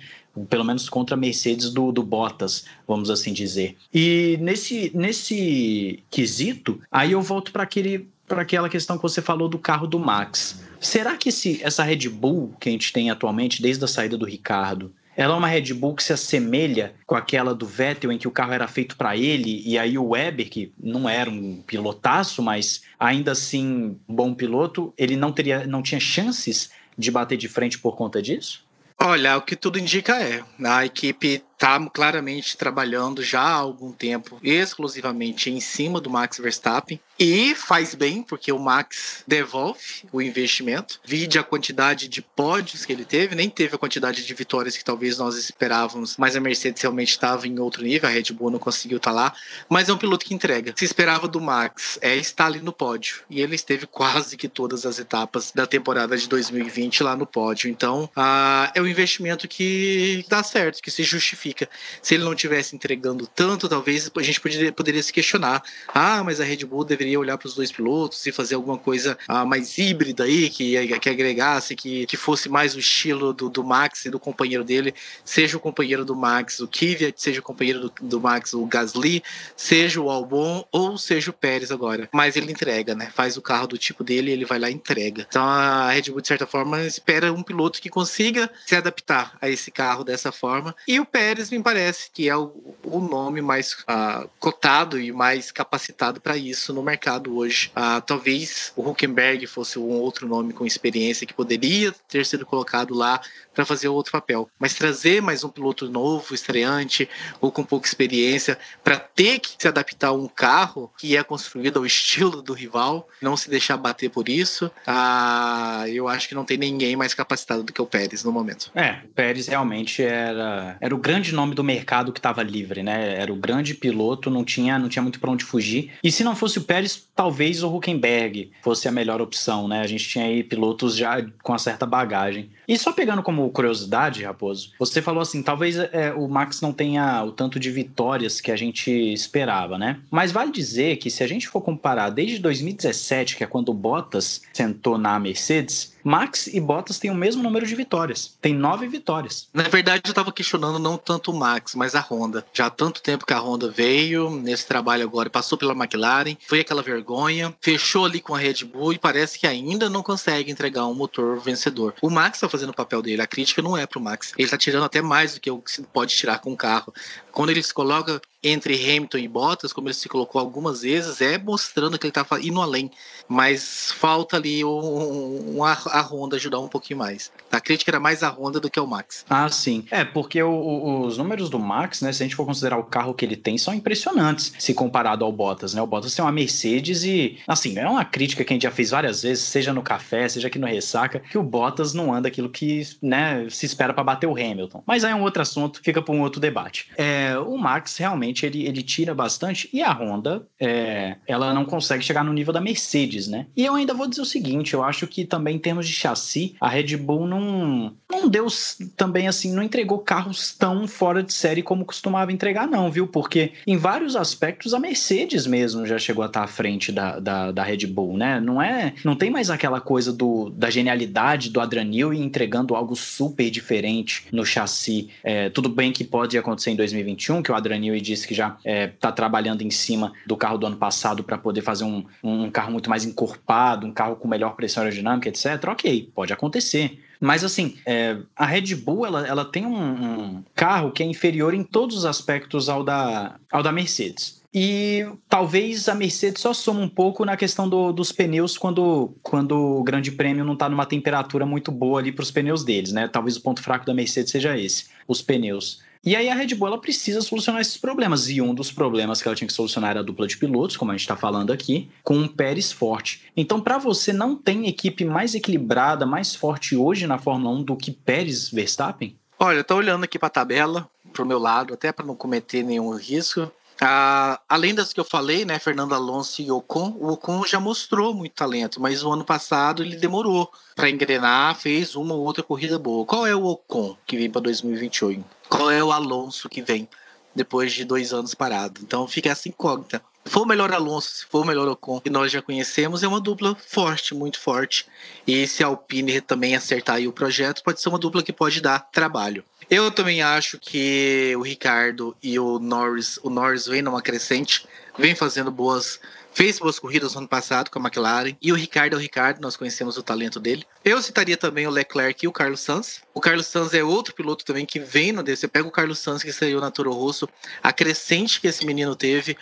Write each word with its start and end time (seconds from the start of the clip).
pelo 0.50 0.64
menos 0.64 0.90
contra 0.90 1.16
a 1.16 1.20
Mercedes 1.20 1.70
do, 1.70 1.92
do 1.92 2.02
Bottas, 2.02 2.66
vamos 2.88 3.10
assim 3.10 3.34
dizer. 3.34 3.76
E 3.94 4.38
nesse, 4.42 4.92
nesse 4.96 6.04
quesito, 6.10 6.82
aí 6.92 7.12
eu 7.12 7.22
volto 7.22 7.52
para 7.52 7.64
aquele 7.64 8.12
para 8.26 8.42
aquela 8.42 8.70
questão 8.70 8.96
que 8.96 9.04
você 9.04 9.22
falou 9.22 9.50
do 9.50 9.60
carro 9.60 9.86
do 9.86 10.00
Max. 10.00 10.64
Será 10.80 11.18
que 11.18 11.30
esse, 11.30 11.62
essa 11.62 11.84
Red 11.84 12.08
Bull 12.10 12.56
que 12.60 12.70
a 12.70 12.72
gente 12.72 12.92
tem 12.92 13.12
atualmente, 13.12 13.62
desde 13.62 13.84
a 13.84 13.88
saída 13.88 14.18
do 14.18 14.26
Ricardo, 14.26 14.92
ela 15.16 15.36
é 15.36 15.38
uma 15.38 15.48
Red 15.48 15.74
Bull 15.74 15.96
que 15.96 16.04
se 16.04 16.14
assemelha 16.14 16.94
com 17.06 17.16
aquela 17.16 17.54
do 17.54 17.66
Vettel, 17.66 18.12
em 18.12 18.18
que 18.18 18.28
o 18.28 18.32
carro 18.32 18.54
era 18.54 18.68
feito 18.68 18.96
para 18.98 19.16
ele, 19.16 19.62
e 19.66 19.78
aí 19.78 19.98
o 19.98 20.10
Weber, 20.10 20.50
que 20.50 20.74
não 20.82 21.08
era 21.08 21.30
um 21.30 21.62
pilotaço, 21.66 22.42
mas 22.42 22.84
ainda 23.00 23.32
assim 23.32 23.98
bom 24.08 24.34
piloto, 24.34 24.94
ele 24.98 25.16
não, 25.16 25.32
teria, 25.32 25.66
não 25.68 25.82
tinha 25.82 26.00
chances 26.00 26.72
de 26.98 27.12
bater 27.12 27.38
de 27.38 27.48
frente 27.48 27.80
por 27.80 27.96
conta 27.96 28.22
disso? 28.22 28.66
Olha, 29.00 29.38
o 29.38 29.42
que 29.42 29.56
tudo 29.56 29.80
indica 29.80 30.22
é, 30.22 30.44
a 30.64 30.86
equipe 30.86 31.44
está 31.54 31.80
claramente 31.90 32.58
trabalhando 32.58 33.24
já 33.24 33.42
há 33.42 33.54
algum 33.54 33.92
tempo 33.92 34.40
exclusivamente 34.44 35.50
em 35.50 35.60
cima 35.60 36.02
do 36.02 36.10
Max 36.10 36.38
Verstappen 36.38 37.00
e 37.18 37.54
faz 37.56 37.94
bem 37.94 38.24
porque 38.24 38.52
o 38.52 38.60
Max 38.60 39.24
devolve 39.28 39.80
o 40.12 40.22
investimento. 40.22 41.00
Vide 41.06 41.38
a 41.38 41.44
quantidade 41.44 42.08
de 42.08 42.22
pódios 42.22 42.86
que 42.86 42.92
ele 42.92 43.06
teve, 43.06 43.36
nem 43.36 43.50
teve 43.50 43.76
a 43.76 43.78
quantidade 43.78 44.26
de 44.26 44.34
vitórias 44.34 44.76
que 44.76 44.84
talvez 44.84 45.18
nós 45.18 45.36
esperávamos, 45.38 46.18
mas 46.18 46.36
a 46.36 46.40
Mercedes 46.40 46.82
realmente 46.82 47.10
estava 47.10 47.48
em 47.48 47.60
outro 47.60 47.84
nível, 47.84 48.10
a 48.10 48.12
Red 48.12 48.34
Bull 48.34 48.52
não 48.52 48.60
conseguiu 48.60 48.98
estar 48.98 49.12
tá 49.12 49.16
lá, 49.16 49.34
mas 49.70 49.90
é 49.90 49.94
um 49.94 49.98
piloto 49.98 50.26
que 50.26 50.34
entrega. 50.34 50.74
Se 50.76 50.86
esperava 50.86 51.28
do 51.28 51.40
Max 51.40 52.00
é 52.02 52.16
estar 52.16 52.48
ali 52.48 52.60
no 52.60 52.74
pódio 52.74 53.22
e 53.30 53.42
ele 53.42 53.56
esteve 53.56 53.86
quase 53.86 54.36
que 54.36 54.50
todas 54.50 54.86
as 54.86 55.00
etapas 55.00 55.52
da 55.54 55.68
temporada 55.68 56.18
de 56.18 56.28
2020 56.28 57.04
lá 57.04 57.16
no 57.16 57.26
pódio. 57.26 57.70
Então, 57.70 58.10
uh, 58.18 58.72
é 58.74 58.82
um 58.82 58.88
investimento 58.88 59.48
que 59.48 60.26
dá 60.28 60.42
certo, 60.42 60.82
que 60.82 60.90
se 60.90 61.04
justifica 61.04 61.43
justifica. 61.44 61.70
Se 62.02 62.16
ele 62.16 62.24
não 62.24 62.34
tivesse 62.34 62.76
entregando 62.76 63.28
tanto, 63.28 63.68
talvez 63.68 64.10
a 64.16 64.22
gente 64.22 64.40
poderia, 64.40 64.72
poderia 64.72 65.04
se 65.04 65.12
questionar. 65.12 65.62
Ah, 65.94 66.24
mas 66.24 66.40
a 66.40 66.44
Red 66.44 66.66
Bull 66.66 66.86
deveria 66.86 67.20
olhar 67.20 67.38
para 67.38 67.48
os 67.48 67.56
dois 67.56 67.72
pilotos 67.72 68.26
e 68.26 68.32
fazer 68.32 68.56
alguma 68.56 68.78
coisa 68.78 69.18
ah, 69.28 69.46
mais 69.46 69.78
híbrida 69.78 70.24
aí, 70.24 70.50
que, 70.50 70.98
que 71.00 71.10
agregasse, 71.10 71.76
que, 71.76 72.06
que 72.06 72.16
fosse 72.16 72.48
mais 72.48 72.76
o 72.76 72.80
estilo 72.80 73.34
do, 73.34 73.50
do 73.50 73.64
Max 73.64 74.06
e 74.06 74.10
do 74.10 74.20
companheiro 74.20 74.64
dele, 74.64 74.94
seja 75.26 75.58
o 75.58 75.60
companheiro 75.60 76.06
do 76.06 76.16
Max, 76.16 76.60
o 76.60 76.68
Kvyat, 76.68 77.22
seja 77.22 77.40
o 77.40 77.44
companheiro 77.44 77.80
do, 77.82 77.94
do 78.02 78.22
Max, 78.22 78.54
o 78.54 78.66
Gasly, 78.66 79.24
seja 79.56 80.00
o 80.00 80.10
Albon 80.10 80.66
ou 80.72 80.98
seja 80.98 81.32
o 81.32 81.34
Pérez 81.34 81.72
agora. 81.72 82.08
Mas 82.12 82.36
ele 82.36 82.52
entrega, 82.52 82.96
né? 82.96 83.12
Faz 83.14 83.38
o 83.38 83.42
carro 83.42 83.68
do 83.68 83.78
tipo 83.78 84.04
dele 84.04 84.32
ele 84.32 84.46
vai 84.46 84.60
lá 84.60 84.70
e 84.70 84.74
entrega. 84.74 85.26
Então 85.28 85.44
a 85.44 85.90
Red 85.90 86.04
Bull, 86.04 86.22
de 86.22 86.28
certa 86.28 86.48
forma, 86.48 86.82
espera 86.86 87.34
um 87.34 87.44
piloto 87.44 87.82
que 87.82 87.90
consiga 87.90 88.50
se 88.66 88.76
adaptar 88.76 89.38
a 89.42 89.50
esse 89.50 89.72
carro 89.72 90.04
dessa 90.04 90.32
forma. 90.32 90.76
E 90.88 91.00
o 91.00 91.06
Pérez 91.06 91.33
me 91.52 91.62
parece 91.62 92.10
que 92.12 92.30
é 92.30 92.36
o, 92.36 92.76
o 92.84 93.00
nome 93.00 93.42
mais 93.42 93.74
uh, 93.84 94.30
cotado 94.40 95.00
e 95.00 95.12
mais 95.12 95.52
capacitado 95.52 96.22
para 96.22 96.38
isso 96.38 96.74
no 96.74 96.84
mercado 96.84 97.36
hoje. 97.36 97.72
Uh, 97.76 98.02
talvez 98.02 98.72
o 98.76 98.90
Huckenberg 98.90 99.46
fosse 99.48 99.80
um 99.80 99.90
outro 99.90 100.28
nome 100.28 100.54
com 100.54 100.66
experiência 100.66 101.28
que 101.28 101.34
poderia 101.34 101.94
ter 102.08 102.26
sido 102.26 102.46
colocado 102.46 102.94
lá 102.94 103.22
para 103.54 103.66
fazer 103.66 103.88
outro 103.88 104.12
papel. 104.12 104.50
Mas 104.60 104.74
trazer 104.74 105.22
mais 105.22 105.44
um 105.44 105.50
piloto 105.50 105.90
novo, 105.90 106.34
estreante 106.34 107.08
ou 107.40 107.52
com 107.52 107.64
pouca 107.64 107.88
experiência 107.88 108.58
para 108.84 108.98
ter 108.98 109.40
que 109.40 109.56
se 109.58 109.68
adaptar 109.68 110.10
a 110.10 110.14
um 110.14 110.28
carro 110.28 110.92
que 110.98 111.16
é 111.16 111.24
construído 111.24 111.78
ao 111.78 111.86
estilo 111.86 112.42
do 112.42 112.54
rival, 112.54 113.08
não 113.22 113.38
se 113.38 113.50
deixar 113.50 113.78
bater 113.78 114.10
por 114.10 114.28
isso, 114.28 114.72
ah, 114.88 115.86
eu 115.88 116.08
acho 116.08 116.28
que 116.28 116.36
não 116.36 116.46
tem 116.46 116.58
ninguém 116.58 116.96
mais 116.96 117.14
capacitado 117.14 117.64
do 117.64 117.72
que 117.72 117.82
o 117.82 117.86
Pérez 117.86 118.24
no 118.24 118.32
momento. 118.32 118.72
É, 118.76 119.00
Pérez 119.16 119.48
realmente 119.48 120.02
era, 120.02 120.78
era 120.80 120.96
o 120.96 120.98
grande 120.98 121.23
nome 121.32 121.54
do 121.54 121.64
mercado 121.64 122.12
que 122.12 122.20
estava 122.20 122.42
livre, 122.42 122.82
né? 122.82 123.16
Era 123.20 123.32
o 123.32 123.36
grande 123.36 123.74
piloto, 123.74 124.30
não 124.30 124.44
tinha, 124.44 124.80
não 124.80 124.90
tinha 124.90 125.04
muito 125.04 125.20
para 125.20 125.32
onde 125.32 125.46
fugir. 125.46 125.92
E 126.04 126.12
se 126.12 126.24
não 126.24 126.36
fosse 126.36 126.58
o 126.58 126.64
Pérez, 126.64 127.08
talvez 127.16 127.64
o 127.64 127.74
Huckenberg 127.74 128.52
fosse 128.62 128.88
a 128.88 128.92
melhor 128.92 129.22
opção, 129.22 129.68
né? 129.68 129.82
A 129.82 129.88
gente 129.88 130.08
tinha 130.08 130.26
aí 130.26 130.44
pilotos 130.44 130.96
já 130.96 131.22
com 131.42 131.52
uma 131.52 131.60
certa 131.60 131.86
bagagem. 131.86 132.50
E 132.68 132.78
só 132.78 132.92
pegando 132.92 133.22
como 133.22 133.50
curiosidade, 133.50 134.24
Raposo, 134.24 134.72
você 134.80 135.02
falou 135.02 135.22
assim, 135.22 135.44
talvez 135.44 135.78
é, 135.78 136.14
o 136.14 136.28
Max 136.28 136.62
não 136.62 136.72
tenha 136.72 137.24
o 137.24 137.32
tanto 137.32 137.60
de 137.60 137.70
vitórias 137.70 138.40
que 138.40 138.52
a 138.52 138.56
gente 138.56 138.92
esperava, 138.92 139.78
né? 139.78 140.00
Mas 140.10 140.32
vale 140.32 140.52
dizer 140.52 140.98
que 140.98 141.10
se 141.10 141.24
a 141.24 141.28
gente 141.28 141.48
for 141.48 141.62
comparar 141.62 142.10
desde 142.10 142.40
2017, 142.40 143.36
que 143.36 143.44
é 143.44 143.48
quando 143.48 143.70
o 143.70 143.74
Bottas 143.74 144.42
sentou 144.54 144.98
na 144.98 145.20
Mercedes, 145.20 145.93
Max 146.04 146.48
e 146.48 146.60
Bottas 146.60 147.00
têm 147.00 147.10
o 147.10 147.16
mesmo 147.16 147.42
número 147.42 147.66
de 147.66 147.76
vitórias. 147.76 148.36
Tem 148.42 148.54
nove 148.54 148.88
vitórias. 148.88 149.48
Na 149.54 149.64
verdade, 149.64 150.02
eu 150.06 150.12
estava 150.12 150.32
questionando 150.32 150.78
não 150.78 150.98
tanto 150.98 151.32
o 151.32 151.36
Max, 151.36 151.76
mas 151.76 151.96
a 151.96 152.02
Honda. 152.02 152.46
Já 152.54 152.66
há 152.66 152.70
tanto 152.70 153.02
tempo 153.02 153.26
que 153.26 153.34
a 153.34 153.40
Honda 153.40 153.70
veio 153.70 154.30
nesse 154.30 154.68
trabalho 154.68 155.04
agora, 155.04 155.30
passou 155.30 155.58
pela 155.58 155.74
McLaren, 155.74 156.36
foi 156.46 156.60
aquela 156.60 156.82
vergonha, 156.82 157.56
fechou 157.62 158.06
ali 158.06 158.20
com 158.20 158.36
a 158.36 158.38
Red 158.38 158.66
Bull 158.66 158.94
e 158.94 159.00
parece 159.00 159.40
que 159.40 159.48
ainda 159.48 159.90
não 159.90 160.04
consegue 160.04 160.52
entregar 160.52 160.86
um 160.88 160.94
motor 160.94 161.40
vencedor. 161.40 161.94
O 162.02 162.10
Max 162.10 162.38
está 162.38 162.50
fazendo 162.50 162.72
o 162.72 162.76
papel 162.76 163.02
dele, 163.02 163.22
a 163.22 163.28
crítica 163.28 163.62
não 163.62 163.78
é 163.78 163.86
pro 163.86 164.02
Max. 164.02 164.34
Ele 164.38 164.46
está 164.46 164.58
tirando 164.58 164.84
até 164.84 165.02
mais 165.02 165.36
do 165.36 165.40
que 165.40 165.54
que 165.64 165.72
se 165.72 165.84
pode 165.84 166.16
tirar 166.16 166.40
com 166.40 166.52
o 166.52 166.58
carro. 166.58 166.94
Quando 167.32 167.50
ele 167.50 167.64
se 167.64 167.74
coloca 167.74 168.22
entre 168.44 168.76
Hamilton 168.76 169.18
e 169.18 169.28
Bottas, 169.28 169.72
como 169.72 169.88
ele 169.88 169.94
se 169.94 170.10
colocou 170.10 170.40
algumas 170.40 170.82
vezes, 170.82 171.22
é 171.22 171.38
mostrando 171.38 171.98
que 171.98 172.06
ele 172.06 172.12
está 172.12 172.26
indo 172.42 172.62
além. 172.62 172.92
Mas 173.28 173.92
falta 173.94 174.36
ali 174.36 174.66
um, 174.66 175.58
um, 175.58 175.64
a, 175.64 175.72
a 175.72 176.02
Honda 176.02 176.36
ajudar 176.36 176.60
um 176.60 176.68
pouquinho 176.68 177.00
mais. 177.00 177.32
A 177.52 177.62
crítica 177.62 177.92
era 177.92 178.00
mais 178.00 178.22
a 178.22 178.30
Honda 178.30 178.60
do 178.60 178.70
que 178.70 178.80
o 178.80 178.86
Max. 178.86 179.26
Ah, 179.30 179.48
sim. 179.50 179.86
É, 179.90 180.04
porque 180.04 180.42
o, 180.44 180.52
o, 180.52 181.06
os 181.06 181.18
números 181.18 181.50
do 181.50 181.58
Max, 181.58 182.02
né, 182.02 182.12
se 182.12 182.22
a 182.22 182.26
gente 182.26 182.36
for 182.36 182.46
considerar 182.46 182.78
o 182.78 182.84
carro 182.84 183.14
que 183.14 183.24
ele 183.24 183.38
tem, 183.38 183.58
são 183.58 183.74
impressionantes 183.74 184.54
se 184.60 184.74
comparado 184.74 185.24
ao 185.24 185.32
Bottas, 185.32 185.74
né? 185.74 185.82
O 185.82 185.88
Bottas 185.88 186.14
tem 186.14 186.24
uma 186.24 186.32
Mercedes 186.32 187.04
e, 187.04 187.40
assim, 187.48 187.78
é 187.78 187.88
uma 187.88 188.04
crítica 188.04 188.44
que 188.44 188.52
a 188.52 188.56
gente 188.56 188.64
já 188.64 188.72
fez 188.72 188.90
várias 188.90 189.22
vezes, 189.22 189.44
seja 189.44 189.74
no 189.74 189.82
café, 189.82 190.28
seja 190.28 190.48
aqui 190.48 190.60
no 190.60 190.68
Ressaca, 190.68 191.20
que 191.20 191.38
o 191.38 191.44
Bottas 191.44 191.94
não 191.94 192.14
anda 192.14 192.28
aquilo 192.28 192.50
que, 192.50 192.82
né, 193.02 193.48
se 193.50 193.66
espera 193.66 193.94
para 193.94 194.04
bater 194.04 194.28
o 194.28 194.34
Hamilton. 194.34 194.84
Mas 194.86 195.04
aí 195.04 195.12
é 195.12 195.16
um 195.16 195.22
outro 195.22 195.42
assunto, 195.42 195.80
fica 195.84 196.02
para 196.02 196.14
um 196.14 196.22
outro 196.22 196.42
debate. 196.42 196.90
É, 196.98 197.38
o 197.38 197.58
Max 197.58 197.98
realmente 197.98 198.33
ele, 198.42 198.66
ele 198.66 198.82
tira 198.82 199.14
bastante 199.14 199.70
e 199.72 199.82
a 199.82 199.92
Honda, 199.92 200.46
é, 200.60 201.18
ela 201.28 201.54
não 201.54 201.66
consegue 201.66 202.04
chegar 202.04 202.24
no 202.24 202.34
nível 202.34 202.54
da 202.54 202.62
Mercedes, 202.62 203.28
né? 203.28 203.48
E 203.56 203.66
eu 203.66 203.76
ainda 203.76 203.94
vou 203.94 204.08
dizer 204.08 204.22
o 204.22 204.26
seguinte, 204.26 204.74
eu 204.74 204.84
acho 204.84 205.06
que 205.08 205.26
também 205.26 205.56
em 205.56 205.60
termos 205.60 205.88
de 205.88 205.94
chassi, 205.94 206.56
a 206.60 206.68
Red 206.68 206.98
Bull 206.98 207.28
não, 207.28 207.94
não 208.10 208.28
deu 208.28 208.48
também 208.96 209.28
assim, 209.28 209.54
não 209.54 209.64
entregou 209.64 210.00
carros 210.00 210.54
tão 210.54 210.88
fora 210.88 211.22
de 211.22 211.34
série 211.34 211.62
como 211.62 211.86
costumava 211.86 212.32
entregar, 212.32 212.68
não, 212.68 212.92
viu? 212.92 213.08
Porque 213.08 213.52
em 213.68 213.78
vários 213.78 214.16
aspectos 214.16 214.74
a 214.74 214.80
Mercedes 214.80 215.46
mesmo 215.46 215.86
já 215.86 215.98
chegou 215.98 216.24
a 216.24 216.28
estar 216.28 216.44
à 216.44 216.48
frente 216.48 216.92
da, 216.92 217.20
da, 217.20 217.52
da 217.52 217.64
Red 217.64 217.86
Bull, 217.88 218.18
né? 218.18 218.40
Não 218.40 218.62
é, 218.62 218.94
não 219.04 219.16
tem 219.16 219.30
mais 219.30 219.50
aquela 219.50 219.82
coisa 219.82 220.14
do, 220.14 220.50
da 220.50 220.70
genialidade 220.70 221.50
do 221.50 221.60
Adrian 221.60 221.84
Newey 221.84 222.22
entregando 222.22 222.76
algo 222.76 222.96
super 222.96 223.50
diferente 223.50 224.26
no 224.32 224.46
chassi. 224.46 225.10
É, 225.24 225.50
tudo 225.50 225.70
bem 225.70 225.92
que 225.92 226.04
pode 226.04 226.38
acontecer 226.38 226.72
em 226.72 226.76
2021, 226.76 227.42
que 227.42 227.52
o 227.52 227.56
Adrian 227.56 227.80
Newey 227.80 228.02
disse 228.02 228.23
que 228.26 228.34
já 228.34 228.50
está 228.50 228.60
é, 228.64 228.88
tá 228.88 229.12
trabalhando 229.12 229.62
em 229.62 229.72
cima 229.72 230.14
do 230.26 230.36
carro 230.36 230.58
do 230.58 230.66
ano 230.66 230.78
passado 230.78 231.24
para 231.24 231.38
poder 231.38 231.62
fazer 231.62 231.84
um, 231.84 232.06
um 232.24 232.50
carro 232.50 232.72
muito 232.72 232.90
mais 232.90 233.06
encorpado, 233.06 233.88
um 233.88 233.92
carro 233.92 234.16
com 234.16 234.28
melhor 234.28 234.56
pressão 234.56 234.84
aerodinâmica, 234.84 235.30
etc. 235.30 235.64
Ok, 235.68 236.12
pode 236.14 236.34
acontecer. 236.34 237.00
Mas 237.24 237.44
assim, 237.44 237.78
é, 237.86 238.18
a 238.36 238.46
Red 238.46 238.76
Bull 238.76 239.06
ela, 239.06 239.26
ela 239.26 239.46
tem 239.46 239.66
um, 239.66 239.78
um, 239.78 240.44
carro 240.54 240.92
que 240.92 241.02
é 241.02 241.06
inferior 241.06 241.54
em 241.54 241.64
todos 241.64 242.00
os 242.00 242.06
aspectos 242.06 242.68
ao 242.68 242.84
da, 242.84 243.36
ao 243.50 243.64
da 243.64 243.72
Mercedes. 243.72 244.44
E 244.54 245.06
talvez 245.28 245.88
a 245.88 245.96
Mercedes 245.96 246.42
só 246.42 246.54
soma 246.54 246.82
um 246.82 246.90
pouco 246.90 247.24
na 247.26 247.38
questão 247.38 247.68
do, 247.68 247.94
dos 247.94 248.12
pneus 248.12 248.58
quando, 248.58 249.16
quando 249.24 249.58
o 249.58 249.84
Grande 249.84 250.12
Prêmio 250.12 250.44
não 250.44 250.54
está 250.54 250.70
numa 250.70 250.86
temperatura 250.86 251.46
muito 251.46 251.72
boa 251.72 252.00
ali 252.00 252.12
para 252.12 252.22
os 252.22 252.30
pneus 252.30 252.64
deles, 252.64 252.92
né? 252.92 253.08
Talvez 253.08 253.38
o 253.38 253.42
ponto 253.42 253.64
fraco 253.64 253.86
da 253.86 253.94
Mercedes 253.94 254.32
seja 254.32 254.58
esse, 254.58 254.88
os 255.08 255.22
pneus. 255.22 255.82
E 256.06 256.18
aí 256.18 256.30
a 256.30 256.36
Red 256.36 256.54
Bull 256.56 256.68
ela 256.68 256.78
precisa 256.78 257.22
solucionar 257.22 257.62
esses 257.62 257.78
problemas. 257.78 258.28
E 258.28 258.42
um 258.42 258.54
dos 258.54 258.72
problemas 258.72 259.22
que 259.22 259.28
ela 259.28 259.36
tinha 259.36 259.48
que 259.48 259.54
solucionar 259.54 259.92
era 259.92 260.02
a 260.02 260.04
dupla 260.04 260.28
de 260.28 260.38
pilotos, 260.38 260.76
como 260.76 260.92
a 260.92 260.94
gente 260.94 261.02
está 261.02 261.16
falando 261.16 261.54
aqui, 261.54 261.90
com 262.04 262.18
um 262.18 262.28
Pérez 262.28 262.74
forte. 262.74 263.24
Então, 263.38 263.62
para 263.62 263.78
você, 263.78 264.12
não 264.12 264.36
tem 264.36 264.68
equipe 264.68 265.06
mais 265.06 265.34
equilibrada, 265.34 266.06
mais 266.06 266.36
forte 266.36 266.76
hoje 266.76 267.08
na 267.08 267.18
Fórmula 267.18 267.56
1 267.56 267.64
do 267.64 267.78
que 267.78 267.92
Pérez 267.92 268.50
Verstappen? 268.50 269.18
Olha, 269.40 269.66
eu 269.68 269.76
olhando 269.76 270.04
aqui 270.04 270.20
para 270.20 270.28
a 270.28 270.32
tabela, 270.32 270.90
pro 271.14 271.26
meu 271.26 271.40
lado, 271.40 271.74
até 271.74 271.92
para 271.92 272.06
não 272.06 272.16
cometer 272.16 272.64
nenhum 272.64 272.94
risco. 272.96 273.50
Ah, 273.82 274.40
além 274.48 274.74
das 274.74 274.94
que 274.94 275.00
eu 275.00 275.06
falei, 275.06 275.46
né, 275.46 275.58
Fernando 275.60 275.94
Alonso 275.94 276.42
e 276.42 276.52
Ocon, 276.52 276.96
o 277.00 277.12
Ocon 277.12 277.44
já 277.46 277.60
mostrou 277.60 278.14
muito 278.14 278.34
talento, 278.34 278.82
mas 278.82 279.04
o 279.04 279.12
ano 279.12 279.26
passado 279.26 279.84
ele 279.84 279.96
demorou 279.96 280.50
para 280.76 280.90
engrenar, 280.90 281.56
fez 281.56 281.96
uma 281.96 282.14
ou 282.14 282.22
outra 282.22 282.44
corrida 282.44 282.78
boa. 282.78 283.06
Qual 283.06 283.26
é 283.26 283.36
o 283.36 283.46
Ocon 283.46 283.98
que 284.06 284.18
vem 284.18 284.30
para 284.30 284.42
2028? 284.42 285.24
Qual 285.56 285.70
é 285.70 285.84
o 285.84 285.92
Alonso 285.92 286.50
que 286.50 286.64
vem 286.64 286.90
depois 287.36 287.72
de 287.72 287.86
dois 287.86 288.12
anos 288.12 288.34
parado? 288.34 288.82
Então 288.82 289.08
fica 289.08 289.30
essa 289.30 289.48
incógnita. 289.48 290.02
Se 290.26 290.32
for 290.32 290.42
o 290.42 290.46
melhor 290.48 290.72
Alonso, 290.74 291.18
se 291.18 291.26
for 291.28 291.44
o 291.44 291.46
melhor 291.46 291.68
Ocon, 291.68 292.00
que 292.00 292.10
nós 292.10 292.32
já 292.32 292.42
conhecemos, 292.42 293.04
é 293.04 293.08
uma 293.08 293.20
dupla 293.20 293.56
forte, 293.68 294.16
muito 294.16 294.40
forte. 294.40 294.88
E 295.28 295.46
se 295.46 295.64
a 295.64 295.68
Alpine 295.68 296.22
também 296.22 296.56
acertar 296.56 296.96
aí 296.96 297.08
o 297.08 297.14
projeto, 297.14 297.62
pode 297.62 297.80
ser 297.80 297.90
uma 297.90 298.00
dupla 298.00 298.24
que 298.24 298.34
pode 298.34 298.62
dar 298.62 298.80
trabalho. 298.92 299.44
Eu 299.70 299.92
também 299.92 300.24
acho 300.24 300.58
que 300.58 301.34
o 301.38 301.42
Ricardo 301.42 302.16
e 302.24 302.40
o 302.40 302.58
Norris, 302.58 303.20
o 303.22 303.30
Norris 303.30 303.68
vem 303.68 303.84
numa 303.84 304.02
crescente, 304.02 304.66
vem 304.98 305.14
fazendo 305.14 305.52
boas, 305.52 306.00
fez 306.34 306.60
boas 306.60 306.80
corridas 306.80 307.14
no 307.14 307.20
ano 307.20 307.28
passado 307.28 307.70
com 307.70 307.80
a 307.80 307.82
McLaren. 307.82 308.36
E 308.42 308.52
o 308.52 308.56
Ricardo 308.56 308.94
é 308.94 308.98
o 308.98 309.00
Ricardo, 309.00 309.42
nós 309.42 309.56
conhecemos 309.56 309.98
o 309.98 310.04
talento 310.04 310.40
dele. 310.40 310.66
Eu 310.84 311.02
citaria 311.02 311.38
também 311.38 311.68
o 311.68 311.70
Leclerc 311.70 312.26
e 312.26 312.28
o 312.28 312.32
Carlos 312.32 312.60
Sainz. 312.62 313.02
O 313.14 313.22
Carlos 313.22 313.48
Sainz 313.48 313.74
é 313.74 313.84
outro 313.84 314.14
piloto 314.14 314.44
também 314.44 314.66
que 314.66 314.80
vem 314.80 315.12
no 315.12 315.24
Você 315.24 315.48
pega 315.48 315.68
o 315.68 315.72
Carlos 315.72 316.00
Sainz 316.00 316.24
que 316.24 316.34
saiu 316.34 316.60
na 316.60 316.72
Toro 316.72 316.92
Rosso, 316.92 317.28
a 317.62 317.72
crescente 317.72 318.42
que 318.42 318.48
esse 318.48 318.66
menino 318.66 318.96
teve 318.96 319.38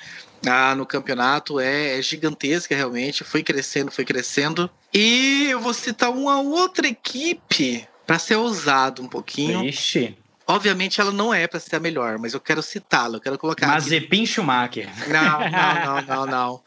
ah, 0.46 0.76
no 0.76 0.86
campeonato 0.86 1.60
é, 1.60 1.98
é 1.98 2.02
gigantesca 2.02 2.76
realmente, 2.76 3.24
foi 3.24 3.44
crescendo, 3.44 3.92
foi 3.92 4.06
crescendo. 4.06 4.70
E 4.94 5.48
eu 5.50 5.60
vou 5.60 5.74
citar 5.74 6.12
uma 6.12 6.42
outra 6.42 6.88
equipe 6.88 7.88
para 8.06 8.20
ser 8.20 8.36
ousado 8.36 9.02
um 9.02 9.08
pouquinho. 9.08 9.64
Ixi. 9.66 10.18
Obviamente 10.48 11.00
ela 11.00 11.12
não 11.12 11.34
é 11.34 11.48
para 11.48 11.60
ser 11.60 11.76
a 11.76 11.80
melhor, 11.80 12.18
mas 12.18 12.34
eu 12.34 12.40
quero 12.40 12.62
citá-la, 12.62 13.18
eu 13.18 13.22
quero 13.22 13.38
colocar. 13.38 13.68
Mazepin 13.68 14.26
Schumacher. 14.26 14.90
Não, 15.08 15.40
não, 15.50 16.06
não, 16.06 16.26
não, 16.26 16.26
não. 16.26 16.64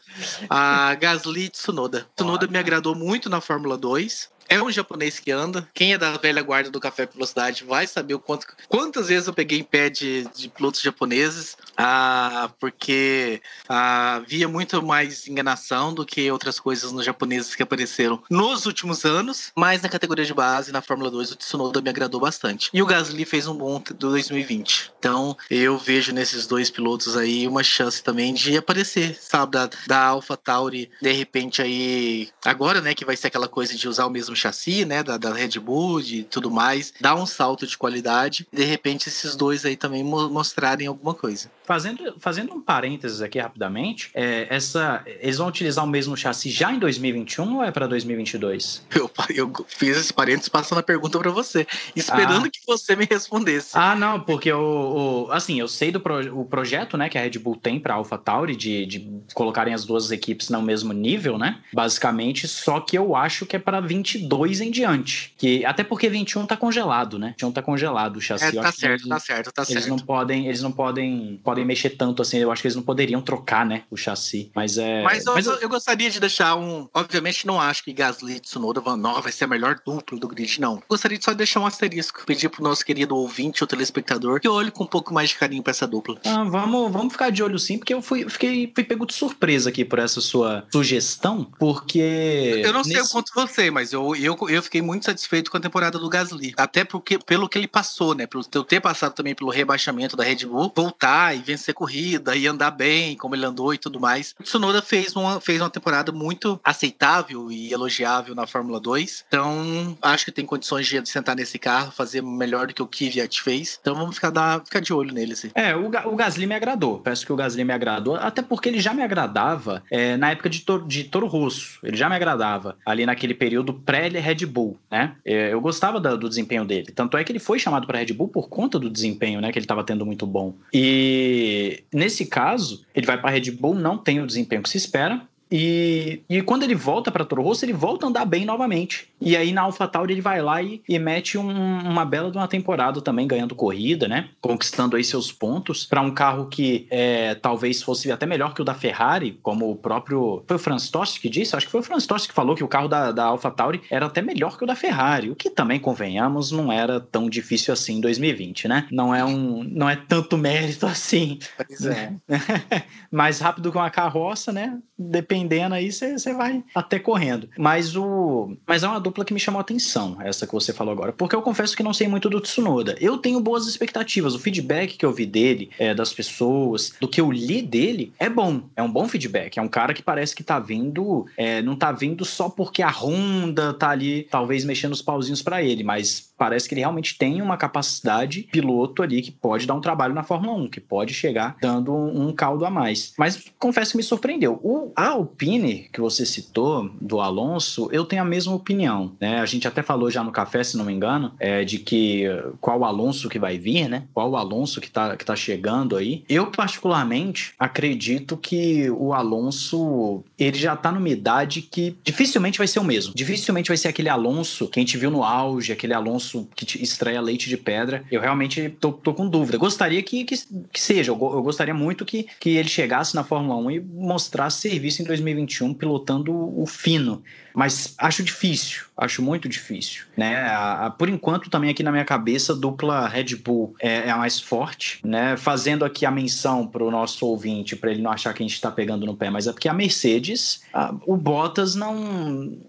A 0.49 0.95
Gasly 0.95 1.49
Tsunoda. 1.49 2.07
Tsunoda 2.15 2.47
me 2.47 2.57
agradou 2.57 2.95
muito 2.95 3.29
na 3.29 3.41
Fórmula 3.41 3.77
2. 3.77 4.29
É 4.49 4.61
um 4.61 4.71
japonês 4.71 5.19
que 5.19 5.31
anda. 5.31 5.67
Quem 5.73 5.93
é 5.93 5.97
da 5.97 6.17
velha 6.17 6.41
guarda 6.41 6.69
do 6.69 6.79
Café 6.79 7.05
Velocidade 7.05 7.63
vai 7.63 7.87
saber 7.87 8.13
o 8.13 8.19
quanto, 8.19 8.47
quantas 8.67 9.07
vezes 9.07 9.27
eu 9.27 9.33
peguei 9.33 9.59
em 9.59 9.63
pé 9.63 9.89
de, 9.89 10.27
de 10.35 10.49
pilotos 10.49 10.81
japoneses, 10.81 11.57
ah, 11.77 12.49
porque 12.59 13.41
ah, 13.67 14.15
havia 14.15 14.47
muito 14.47 14.81
mais 14.81 15.27
enganação 15.27 15.93
do 15.93 16.05
que 16.05 16.29
outras 16.31 16.59
coisas 16.59 16.91
nos 16.91 17.05
japoneses 17.05 17.55
que 17.55 17.63
apareceram 17.63 18.21
nos 18.29 18.65
últimos 18.65 19.05
anos. 19.05 19.51
Mas 19.55 19.81
na 19.81 19.89
categoria 19.89 20.25
de 20.25 20.33
base, 20.33 20.71
na 20.71 20.81
Fórmula 20.81 21.09
2, 21.11 21.31
o 21.31 21.35
Tsunoda 21.35 21.81
me 21.81 21.89
agradou 21.89 22.19
bastante. 22.19 22.69
E 22.73 22.81
o 22.81 22.85
Gasly 22.85 23.25
fez 23.25 23.47
um 23.47 23.55
bom 23.55 23.79
do 23.79 24.09
2020. 24.09 24.91
Então 24.99 25.37
eu 25.49 25.77
vejo 25.77 26.13
nesses 26.13 26.47
dois 26.47 26.69
pilotos 26.69 27.17
aí 27.17 27.47
uma 27.47 27.63
chance 27.63 28.03
também 28.03 28.33
de 28.33 28.57
aparecer, 28.57 29.17
sabe, 29.19 29.53
da, 29.53 29.69
da 29.87 30.03
Alpha 30.05 30.37
Tauri, 30.37 30.89
de 31.01 31.11
repente 31.11 31.61
aí, 31.61 32.29
agora, 32.43 32.81
né, 32.81 32.93
que 32.93 33.05
vai 33.05 33.15
ser 33.15 33.27
aquela 33.27 33.47
coisa 33.47 33.75
de 33.75 33.87
usar 33.87 34.05
o 34.05 34.09
mesmo 34.09 34.34
chassi, 34.35 34.85
né, 34.85 35.03
da, 35.03 35.17
da 35.17 35.33
Red 35.33 35.59
Bull 35.59 36.01
e 36.01 36.23
tudo 36.23 36.51
mais, 36.51 36.93
dar 36.99 37.15
um 37.15 37.25
salto 37.25 37.65
de 37.65 37.77
qualidade, 37.77 38.47
de 38.51 38.63
repente 38.63 39.09
esses 39.09 39.35
dois 39.35 39.65
aí 39.65 39.75
também 39.75 40.03
mostrarem 40.03 40.87
alguma 40.87 41.13
coisa. 41.13 41.49
Fazendo, 41.63 42.15
fazendo 42.19 42.53
um 42.53 42.61
parênteses 42.61 43.21
aqui 43.21 43.39
rapidamente, 43.39 44.11
é, 44.13 44.47
essa, 44.49 45.03
eles 45.05 45.37
vão 45.37 45.47
utilizar 45.47 45.83
o 45.83 45.87
mesmo 45.87 46.15
chassi 46.15 46.51
já 46.51 46.71
em 46.71 46.77
2021 46.77 47.57
ou 47.57 47.63
é 47.63 47.71
para 47.71 47.87
2022? 47.87 48.85
Eu, 48.95 49.11
eu 49.29 49.51
fiz 49.67 49.97
esse 49.97 50.13
parênteses 50.13 50.49
passando 50.49 50.79
a 50.79 50.83
pergunta 50.83 51.17
para 51.17 51.31
você, 51.31 51.65
esperando 51.95 52.45
ah. 52.45 52.49
que 52.49 52.59
você 52.65 52.95
me 52.95 53.05
respondesse. 53.09 53.71
Ah, 53.73 53.95
não, 53.95 54.19
porque 54.19 54.51
o, 54.51 55.25
o 55.27 55.31
assim, 55.31 55.59
eu 55.59 55.67
sei 55.67 55.91
do 55.91 55.99
pro, 55.99 56.39
o 56.39 56.45
projeto, 56.45 56.97
né, 56.97 57.09
que 57.09 57.17
a 57.17 57.21
Red 57.21 57.39
Bull 57.39 57.55
tem 57.55 57.79
para 57.79 57.95
AlphaTauri 57.95 58.55
de, 58.55 58.85
de 58.85 59.23
colocarem 59.33 59.73
as 59.73 59.85
duas 59.85 60.11
equipes 60.11 60.49
no 60.49 60.61
mesmo 60.61 60.93
nível, 60.93 61.37
né? 61.37 61.59
Basicamente, 61.73 62.47
só 62.47 62.79
que 62.79 62.97
eu 62.97 63.15
acho 63.15 63.45
que 63.45 63.55
é 63.55 63.59
para 63.59 63.79
22 63.79 64.24
em 64.61 64.71
diante, 64.71 65.33
que 65.37 65.65
até 65.65 65.83
porque 65.83 66.09
21 66.09 66.45
tá 66.45 66.57
congelado, 66.57 67.17
né? 67.19 67.29
21 67.29 67.51
tá 67.51 67.61
congelado 67.61 68.17
o 68.17 68.21
chassi. 68.21 68.45
É, 68.45 68.51
tá 68.51 68.71
certo, 68.71 69.01
eles, 69.01 69.07
tá 69.07 69.19
certo, 69.19 69.51
tá 69.51 69.61
eles 69.63 69.83
certo. 69.83 69.89
não 69.89 69.97
podem, 69.97 70.47
eles 70.47 70.61
não 70.61 70.71
podem, 70.71 71.39
podem 71.43 71.65
mexer 71.65 71.91
tanto 71.91 72.21
assim. 72.21 72.37
Eu 72.37 72.51
acho 72.51 72.61
que 72.61 72.67
eles 72.67 72.75
não 72.75 72.83
poderiam 72.83 73.21
trocar, 73.21 73.65
né, 73.65 73.83
o 73.89 73.97
chassi. 73.97 74.51
Mas 74.55 74.77
é. 74.77 75.03
Mas, 75.03 75.23
mas 75.25 75.45
eu, 75.45 75.55
eu, 75.55 75.69
gostaria 75.69 76.09
de 76.09 76.19
deixar 76.19 76.55
um. 76.55 76.87
Obviamente, 76.93 77.45
não 77.45 77.59
acho 77.59 77.83
que 77.83 77.93
Gasly 77.93 78.35
e 78.35 78.39
Tsunoda 78.39 78.81
vão, 78.81 78.97
não, 78.97 79.21
vai 79.21 79.31
ser 79.31 79.45
a 79.45 79.47
melhor 79.47 79.79
dupla 79.85 80.19
do 80.19 80.27
grid, 80.27 80.59
não. 80.59 80.81
Gostaria 80.87 81.17
de 81.17 81.23
só 81.23 81.33
deixar 81.33 81.59
um 81.59 81.65
asterisco, 81.65 82.25
pedir 82.25 82.49
pro 82.49 82.63
nosso 82.63 82.85
querido 82.85 83.15
ouvinte 83.15 83.63
ou 83.63 83.67
telespectador 83.67 84.39
que 84.39 84.47
olhe 84.47 84.71
com 84.71 84.83
um 84.83 84.87
pouco 84.87 85.13
mais 85.13 85.29
de 85.29 85.35
carinho 85.35 85.63
para 85.63 85.71
essa 85.71 85.87
dupla. 85.87 86.17
Ah, 86.25 86.43
vamos, 86.43 86.91
vamos 86.91 87.13
ficar 87.13 87.29
de 87.29 87.43
olho 87.43 87.59
sim, 87.59 87.77
porque 87.77 87.93
eu 87.93 88.01
fui, 88.01 88.27
fiquei, 88.29 88.71
fui 88.73 88.83
pego 88.83 89.05
de 89.05 89.13
surpresa 89.13 89.69
aqui 89.69 89.83
por 89.83 89.99
essa 89.99 90.21
sua 90.21 90.65
sugestão, 90.71 91.49
porque. 91.59 92.61
Eu 92.63 92.73
não 92.73 92.83
sei 92.83 93.01
o 93.01 93.07
quanto 93.07 93.31
você, 93.33 93.69
mas 93.71 93.93
eu, 93.93 94.14
eu, 94.23 94.37
eu 94.49 94.63
fiquei 94.63 94.81
muito 94.81 95.05
satisfeito 95.05 95.51
com 95.51 95.57
a 95.57 95.59
temporada 95.59 95.97
do 95.97 96.09
Gasly. 96.09 96.53
Até 96.57 96.83
porque, 96.83 97.17
pelo 97.17 97.49
que 97.49 97.57
ele 97.57 97.67
passou, 97.67 98.13
né? 98.13 98.27
Pelo 98.27 98.43
ter 98.43 98.79
passado 98.79 99.13
também 99.13 99.35
pelo 99.35 99.49
rebaixamento 99.49 100.15
da 100.15 100.23
Red 100.23 100.45
Bull, 100.45 100.71
voltar 100.75 101.35
e 101.35 101.39
vencer 101.39 101.73
corrida 101.73 102.35
e 102.35 102.47
andar 102.47 102.71
bem, 102.71 103.15
como 103.17 103.35
ele 103.35 103.45
andou 103.45 103.73
e 103.73 103.77
tudo 103.77 103.99
mais. 103.99 104.35
O 104.39 104.43
Tsunoda 104.43 104.81
fez 104.81 105.15
uma, 105.15 105.39
fez 105.39 105.61
uma 105.61 105.69
temporada 105.69 106.11
muito 106.11 106.59
aceitável 106.63 107.51
e 107.51 107.71
elogiável 107.71 108.35
na 108.35 108.47
Fórmula 108.47 108.79
2. 108.79 109.25
Então, 109.27 109.97
acho 110.01 110.25
que 110.25 110.31
tem 110.31 110.45
condições 110.45 110.87
de 110.87 111.05
sentar 111.07 111.35
nesse 111.35 111.57
carro, 111.57 111.91
fazer 111.91 112.21
melhor 112.21 112.67
do 112.67 112.73
que 112.73 112.81
o 112.81 112.87
Kvyat 112.87 113.41
fez. 113.41 113.77
Então, 113.81 113.95
vamos 113.95 114.15
ficar, 114.15 114.31
ficar 114.63 114.79
de 114.79 114.93
olho 114.93 115.13
nele, 115.13 115.33
assim. 115.33 115.51
É, 115.53 115.75
o, 115.75 115.87
o 115.87 116.15
Gasly 116.15 116.47
me 116.47 116.55
agradou. 116.55 116.99
Peço 116.99 117.25
que 117.25 117.33
o 117.33 117.35
Gasly 117.35 117.63
me 117.63 117.73
agradou, 117.73 118.15
até 118.15 118.41
porque 118.41 118.69
ele 118.69 118.79
já 118.79 118.93
me 118.93 119.03
agradava 119.03 119.83
é, 119.89 120.17
na 120.17 120.31
época 120.31 120.49
de, 120.49 120.61
Toro, 120.61 120.85
de 120.85 121.03
Toro 121.03 121.27
Rosso. 121.27 121.79
Ele 121.83 121.97
já 121.97 122.09
me 122.09 122.15
agradava 122.15 122.77
ali 122.85 123.05
naquele 123.05 123.33
período 123.33 123.73
pré-Red 124.09 124.45
Bull, 124.45 124.77
né? 124.89 125.15
É, 125.25 125.53
eu 125.53 125.61
gostava 125.61 125.99
do 125.99 126.29
desempenho 126.29 126.65
dele. 126.65 126.91
Tanto 126.93 127.17
é 127.17 127.23
que 127.23 127.31
ele 127.31 127.39
foi 127.39 127.59
chamado 127.59 127.87
para 127.87 127.99
Red 127.99 128.13
Bull 128.13 128.27
por 128.27 128.49
conta 128.49 128.79
do 128.79 128.89
desempenho, 128.89 129.41
né? 129.41 129.51
Que 129.51 129.59
ele 129.59 129.65
estava 129.65 129.83
tendo 129.83 130.05
muito 130.05 130.25
bom. 130.25 130.53
E 130.73 131.83
nesse 131.93 132.25
caso, 132.25 132.85
ele 132.93 133.05
vai 133.05 133.19
para 133.19 133.29
Red 133.29 133.51
Bull, 133.51 133.75
não 133.75 133.97
tem 133.97 134.21
o 134.21 134.27
desempenho 134.27 134.61
que 134.61 134.69
se 134.69 134.77
espera. 134.77 135.21
E, 135.51 136.21
e 136.29 136.41
quando 136.41 136.63
ele 136.63 136.75
volta 136.75 137.11
para 137.11 137.25
Toro 137.25 137.43
Rosso, 137.43 137.65
ele 137.65 137.73
volta 137.73 138.05
a 138.05 138.09
andar 138.09 138.25
bem 138.25 138.45
novamente. 138.45 139.07
E 139.21 139.35
aí 139.35 139.51
na 139.51 139.61
AlphaTauri 139.61 140.13
ele 140.13 140.21
vai 140.21 140.41
lá 140.41 140.61
e, 140.61 140.81
e 140.87 140.97
mete 140.99 141.37
um, 141.37 141.49
uma 141.49 142.05
bela 142.05 142.31
de 142.31 142.37
uma 142.37 142.47
temporada 142.47 143.01
também, 143.01 143.27
ganhando 143.27 143.55
corrida, 143.55 144.07
né? 144.07 144.29
Conquistando 144.41 144.95
aí 144.95 145.03
seus 145.03 145.31
pontos 145.31 145.85
para 145.85 146.01
um 146.01 146.11
carro 146.11 146.47
que 146.47 146.87
é, 146.89 147.35
talvez 147.35 147.81
fosse 147.81 148.11
até 148.11 148.25
melhor 148.25 148.53
que 148.53 148.61
o 148.61 148.65
da 148.65 148.73
Ferrari, 148.73 149.39
como 149.41 149.69
o 149.69 149.75
próprio. 149.75 150.43
Foi 150.47 150.55
o 150.55 150.59
Franz 150.59 150.89
Tost 150.89 151.19
que 151.19 151.29
disse? 151.29 151.55
Acho 151.55 151.65
que 151.65 151.71
foi 151.71 151.81
o 151.81 151.83
Franz 151.83 152.05
Tost 152.05 152.27
que 152.27 152.33
falou 152.33 152.55
que 152.55 152.63
o 152.63 152.67
carro 152.67 152.87
da, 152.87 153.11
da 153.11 153.25
AlphaTauri 153.25 153.81
era 153.89 154.07
até 154.07 154.21
melhor 154.21 154.57
que 154.57 154.63
o 154.63 154.67
da 154.67 154.75
Ferrari. 154.75 155.29
O 155.29 155.35
que 155.35 155.49
também, 155.49 155.79
convenhamos, 155.79 156.51
não 156.51 156.71
era 156.71 156.99
tão 156.99 157.29
difícil 157.29 157.73
assim 157.73 157.97
em 157.97 158.01
2020, 158.01 158.67
né? 158.67 158.87
Não 158.91 159.13
é, 159.13 159.23
um, 159.23 159.63
não 159.63 159.89
é 159.89 159.95
tanto 159.95 160.37
mérito 160.37 160.85
assim. 160.85 161.39
Pois 161.55 161.85
é. 161.85 162.13
Mais 163.11 163.39
rápido 163.39 163.71
que 163.71 163.77
uma 163.77 163.89
carroça, 163.89 164.51
né? 164.51 164.77
Depende 164.97 165.34
dependendo 165.35 165.75
aí, 165.75 165.91
você 165.91 166.33
vai 166.33 166.63
até 166.73 166.97
correndo. 166.97 167.49
Mas 167.57 167.95
o. 167.95 168.55
Mas 168.65 168.83
é 168.83 168.87
uma 168.87 168.99
dupla 168.99 169.25
que 169.25 169.33
me 169.33 169.39
chamou 169.39 169.59
a 169.59 169.61
atenção, 169.61 170.17
essa 170.21 170.47
que 170.47 170.53
você 170.53 170.71
falou 170.71 170.93
agora. 170.93 171.11
Porque 171.11 171.35
eu 171.35 171.41
confesso 171.41 171.75
que 171.75 171.83
não 171.83 171.93
sei 171.93 172.07
muito 172.07 172.29
do 172.29 172.39
Tsunoda. 172.39 172.95
Eu 172.99 173.17
tenho 173.17 173.39
boas 173.39 173.67
expectativas. 173.67 174.33
O 174.33 174.39
feedback 174.39 174.97
que 174.97 175.05
eu 175.05 175.11
vi 175.11 175.25
dele, 175.25 175.69
é, 175.77 175.93
das 175.93 176.13
pessoas, 176.13 176.93
do 176.99 177.07
que 177.07 177.19
eu 177.19 177.31
li 177.31 177.61
dele, 177.61 178.13
é 178.17 178.29
bom. 178.29 178.61
É 178.75 178.81
um 178.81 178.91
bom 178.91 179.07
feedback. 179.07 179.57
É 179.57 179.61
um 179.61 179.67
cara 179.67 179.93
que 179.93 180.01
parece 180.01 180.35
que 180.35 180.43
tá 180.43 180.59
vindo. 180.59 181.25
É, 181.37 181.61
não 181.61 181.75
tá 181.75 181.91
vindo 181.91 182.23
só 182.23 182.49
porque 182.49 182.81
a 182.81 182.89
Honda 182.89 183.73
tá 183.73 183.89
ali, 183.89 184.23
talvez, 184.29 184.63
mexendo 184.63 184.93
os 184.93 185.01
pauzinhos 185.01 185.41
para 185.41 185.61
ele, 185.61 185.83
mas 185.83 186.33
parece 186.37 186.67
que 186.67 186.73
ele 186.73 186.81
realmente 186.81 187.17
tem 187.17 187.41
uma 187.41 187.57
capacidade 187.57 188.43
piloto 188.51 189.01
ali 189.01 189.21
que 189.21 189.31
pode 189.31 189.65
dar 189.65 189.73
um 189.73 189.81
trabalho 189.81 190.13
na 190.13 190.23
Fórmula 190.23 190.53
1, 190.57 190.67
que 190.69 190.79
pode 190.79 191.13
chegar 191.13 191.55
dando 191.61 191.93
um, 191.93 192.31
caldo 192.33 192.65
a 192.65 192.69
mais. 192.69 193.13
Mas 193.17 193.45
confesso 193.57 193.91
que 193.91 193.97
me 193.97 194.03
surpreendeu. 194.03 194.59
O, 194.61 194.91
a 194.95 195.15
Alpine, 195.25 195.89
que 195.91 195.99
você 195.99 196.25
citou, 196.25 196.89
do 197.01 197.19
Alonso, 197.19 197.89
eu 197.91 198.05
tenho 198.05 198.21
a 198.21 198.25
mesma 198.25 198.53
opinião. 198.53 199.15
Né? 199.19 199.39
A 199.39 199.45
gente 199.45 199.67
até 199.67 199.81
falou 199.81 200.09
já 200.09 200.23
no 200.23 200.31
café, 200.31 200.63
se 200.63 200.77
não 200.77 200.85
me 200.85 200.93
engano, 200.93 201.33
é, 201.39 201.65
de 201.65 201.79
que 201.79 202.25
qual 202.61 202.83
Alonso 202.85 203.27
que 203.27 203.39
vai 203.39 203.57
vir, 203.57 203.89
né? 203.89 204.03
Qual 204.13 204.35
Alonso 204.35 204.79
que 204.79 204.89
tá, 204.89 205.17
que 205.17 205.25
tá 205.25 205.35
chegando 205.35 205.97
aí. 205.97 206.23
Eu, 206.29 206.47
particularmente, 206.47 207.53
acredito 207.59 208.37
que 208.37 208.89
o 208.91 209.13
Alonso, 209.13 210.23
ele 210.37 210.57
já 210.57 210.75
tá 210.75 210.91
numa 210.91 211.09
idade 211.09 211.61
que 211.61 211.95
dificilmente 212.03 212.57
vai 212.57 212.67
ser 212.67 212.79
o 212.79 212.83
mesmo. 212.83 213.13
Dificilmente 213.15 213.69
vai 213.69 213.77
ser 213.77 213.87
aquele 213.87 214.09
Alonso 214.09 214.67
que 214.67 214.79
a 214.79 214.81
gente 214.81 214.97
viu 214.97 215.09
no 215.09 215.23
auge, 215.23 215.71
aquele 215.71 215.93
Alonso 215.93 216.47
que 216.55 216.81
estreia 216.81 217.19
leite 217.19 217.49
de 217.49 217.57
pedra. 217.57 218.03
Eu 218.11 218.21
realmente 218.21 218.69
tô, 218.79 218.91
tô 218.91 219.13
com 219.13 219.27
dúvida. 219.27 219.57
Gostaria 219.57 220.01
que, 220.03 220.23
que, 220.23 220.35
que 220.71 220.81
seja, 220.81 221.11
eu, 221.11 221.15
eu, 221.19 221.41
gostaria 221.41 221.73
muito 221.73 222.05
que, 222.05 222.27
que 222.39 222.51
ele 222.51 222.69
chegasse 222.69 223.15
na 223.15 223.23
Fórmula 223.23 223.55
1 223.55 223.71
e 223.71 223.79
mostrasse 223.79 224.61
serviço 224.69 225.01
em 225.01 225.05
2021 225.15 225.73
pilotando 225.73 226.33
o 226.33 226.65
fino. 226.65 227.23
Mas 227.55 227.95
acho 227.97 228.21
difícil, 228.21 228.83
acho 228.97 229.21
muito 229.21 229.47
difícil. 229.47 230.03
Né? 230.17 230.35
A, 230.35 230.93
por 230.97 231.07
enquanto, 231.07 231.49
também 231.49 231.69
aqui 231.69 231.81
na 231.81 231.91
minha 231.91 232.03
cabeça, 232.03 232.53
dupla 232.53 233.07
Red 233.07 233.35
Bull 233.37 233.73
é, 233.79 234.07
é 234.07 234.11
a 234.11 234.17
mais 234.17 234.39
forte. 234.39 234.99
Né? 235.03 235.37
Fazendo 235.37 235.85
aqui 235.85 236.05
a 236.05 236.11
menção 236.11 236.67
para 236.67 236.83
o 236.83 236.91
nosso 236.91 237.25
ouvinte, 237.25 237.75
para 237.75 237.91
ele 237.91 238.01
não 238.01 238.11
achar 238.11 238.33
que 238.33 238.43
a 238.43 238.45
gente 238.45 238.55
está 238.55 238.69
pegando 238.69 239.05
no 239.05 239.15
pé, 239.15 239.29
mas 239.29 239.47
é 239.47 239.53
porque 239.53 239.69
a 239.69 239.73
Mercedes, 239.73 240.63
a, 240.73 240.93
o 241.05 241.15
Bottas 241.15 241.75
não, 241.75 241.95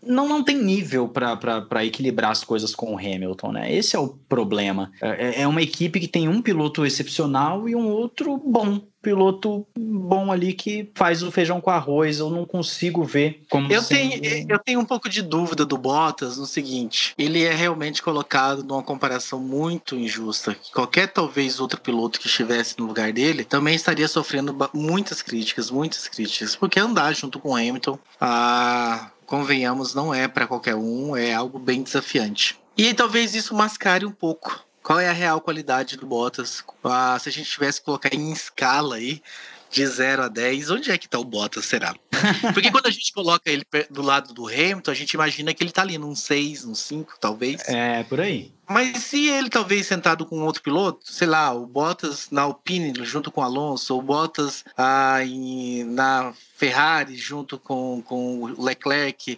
não, 0.04 0.28
não 0.28 0.44
tem 0.44 0.56
nível 0.62 1.08
para 1.08 1.84
equilibrar 1.84 2.30
as 2.30 2.44
coisas 2.44 2.74
com 2.74 2.94
o 2.94 2.98
Hamilton. 2.98 3.52
Né? 3.52 3.74
Esse 3.74 3.96
é 3.96 3.98
o 3.98 4.08
problema. 4.08 4.92
É, 5.02 5.42
é 5.42 5.48
uma 5.48 5.62
equipe 5.62 5.98
que 5.98 6.08
tem 6.08 6.28
um 6.28 6.40
piloto 6.40 6.86
excepcional 6.86 7.68
e 7.68 7.74
um 7.74 7.88
outro 7.88 8.38
bom 8.38 8.80
piloto 9.06 9.64
bom 9.78 10.32
ali 10.32 10.52
que 10.52 10.90
faz 10.96 11.22
o 11.22 11.30
feijão 11.30 11.60
com 11.60 11.70
arroz. 11.70 12.18
Eu 12.18 12.28
não 12.28 12.44
consigo 12.44 13.04
ver 13.04 13.40
como. 13.48 13.72
Eu, 13.72 13.80
sendo... 13.80 14.20
tenho, 14.20 14.46
eu 14.48 14.58
tenho 14.58 14.80
um 14.80 14.84
pouco 14.84 15.08
de 15.08 15.22
dúvida 15.22 15.64
do 15.64 15.78
Bottas 15.78 16.36
no 16.36 16.44
seguinte: 16.44 17.14
ele 17.16 17.44
é 17.44 17.54
realmente 17.54 18.02
colocado 18.02 18.64
numa 18.64 18.82
comparação 18.82 19.38
muito 19.38 19.94
injusta. 19.94 20.56
Qualquer 20.74 21.06
talvez 21.06 21.60
outro 21.60 21.80
piloto 21.80 22.18
que 22.18 22.26
estivesse 22.26 22.76
no 22.80 22.86
lugar 22.86 23.12
dele 23.12 23.44
também 23.44 23.76
estaria 23.76 24.08
sofrendo 24.08 24.56
muitas 24.74 25.22
críticas, 25.22 25.70
muitas 25.70 26.08
críticas, 26.08 26.56
porque 26.56 26.80
andar 26.80 27.14
junto 27.14 27.38
com 27.38 27.50
o 27.50 27.54
Hamilton, 27.54 27.96
ah, 28.20 29.12
convenhamos, 29.24 29.94
não 29.94 30.12
é 30.12 30.26
para 30.26 30.48
qualquer 30.48 30.74
um, 30.74 31.16
é 31.16 31.32
algo 31.32 31.60
bem 31.60 31.80
desafiante. 31.80 32.58
E 32.76 32.92
talvez 32.92 33.36
isso 33.36 33.54
mascare 33.54 34.04
um 34.04 34.10
pouco 34.10 34.65
qual 34.86 35.00
é 35.00 35.08
a 35.08 35.12
real 35.12 35.40
qualidade 35.40 35.96
do 35.96 36.06
Bottas? 36.06 36.62
Ah, 36.84 37.18
se 37.20 37.28
a 37.28 37.32
gente 37.32 37.50
tivesse 37.50 37.80
que 37.80 37.86
colocar 37.86 38.14
em 38.14 38.30
escala 38.30 38.94
aí, 38.94 39.20
de 39.68 39.84
0 39.84 40.22
a 40.22 40.28
10, 40.28 40.70
onde 40.70 40.92
é 40.92 40.96
que 40.96 41.08
tá 41.08 41.18
o 41.18 41.24
Bottas, 41.24 41.64
será? 41.64 41.92
Porque 42.54 42.70
quando 42.70 42.86
a 42.86 42.90
gente 42.90 43.12
coloca 43.12 43.50
ele 43.50 43.66
do 43.90 44.00
lado 44.00 44.32
do 44.32 44.46
Hamilton, 44.46 44.88
a 44.92 44.94
gente 44.94 45.14
imagina 45.14 45.52
que 45.52 45.64
ele 45.64 45.72
tá 45.72 45.82
ali 45.82 45.98
num 45.98 46.14
6, 46.14 46.66
num 46.66 46.74
5, 46.76 47.16
talvez. 47.20 47.68
É, 47.68 48.04
por 48.04 48.20
aí. 48.20 48.52
Mas 48.68 48.98
se 48.98 49.28
ele 49.28 49.50
talvez 49.50 49.88
sentado 49.88 50.24
com 50.24 50.38
outro 50.42 50.62
piloto, 50.62 51.00
sei 51.02 51.26
lá, 51.26 51.52
o 51.52 51.66
Bottas 51.66 52.28
na 52.30 52.42
Alpine 52.42 52.94
junto 53.04 53.32
com 53.32 53.40
o 53.40 53.44
Alonso, 53.44 53.92
ou 53.92 53.98
o 53.98 54.04
Bottas 54.04 54.64
ah, 54.78 55.18
em, 55.24 55.82
na 55.82 56.32
Ferrari 56.56 57.16
junto 57.16 57.58
com, 57.58 58.00
com 58.06 58.38
o 58.38 58.62
Leclerc, 58.62 59.36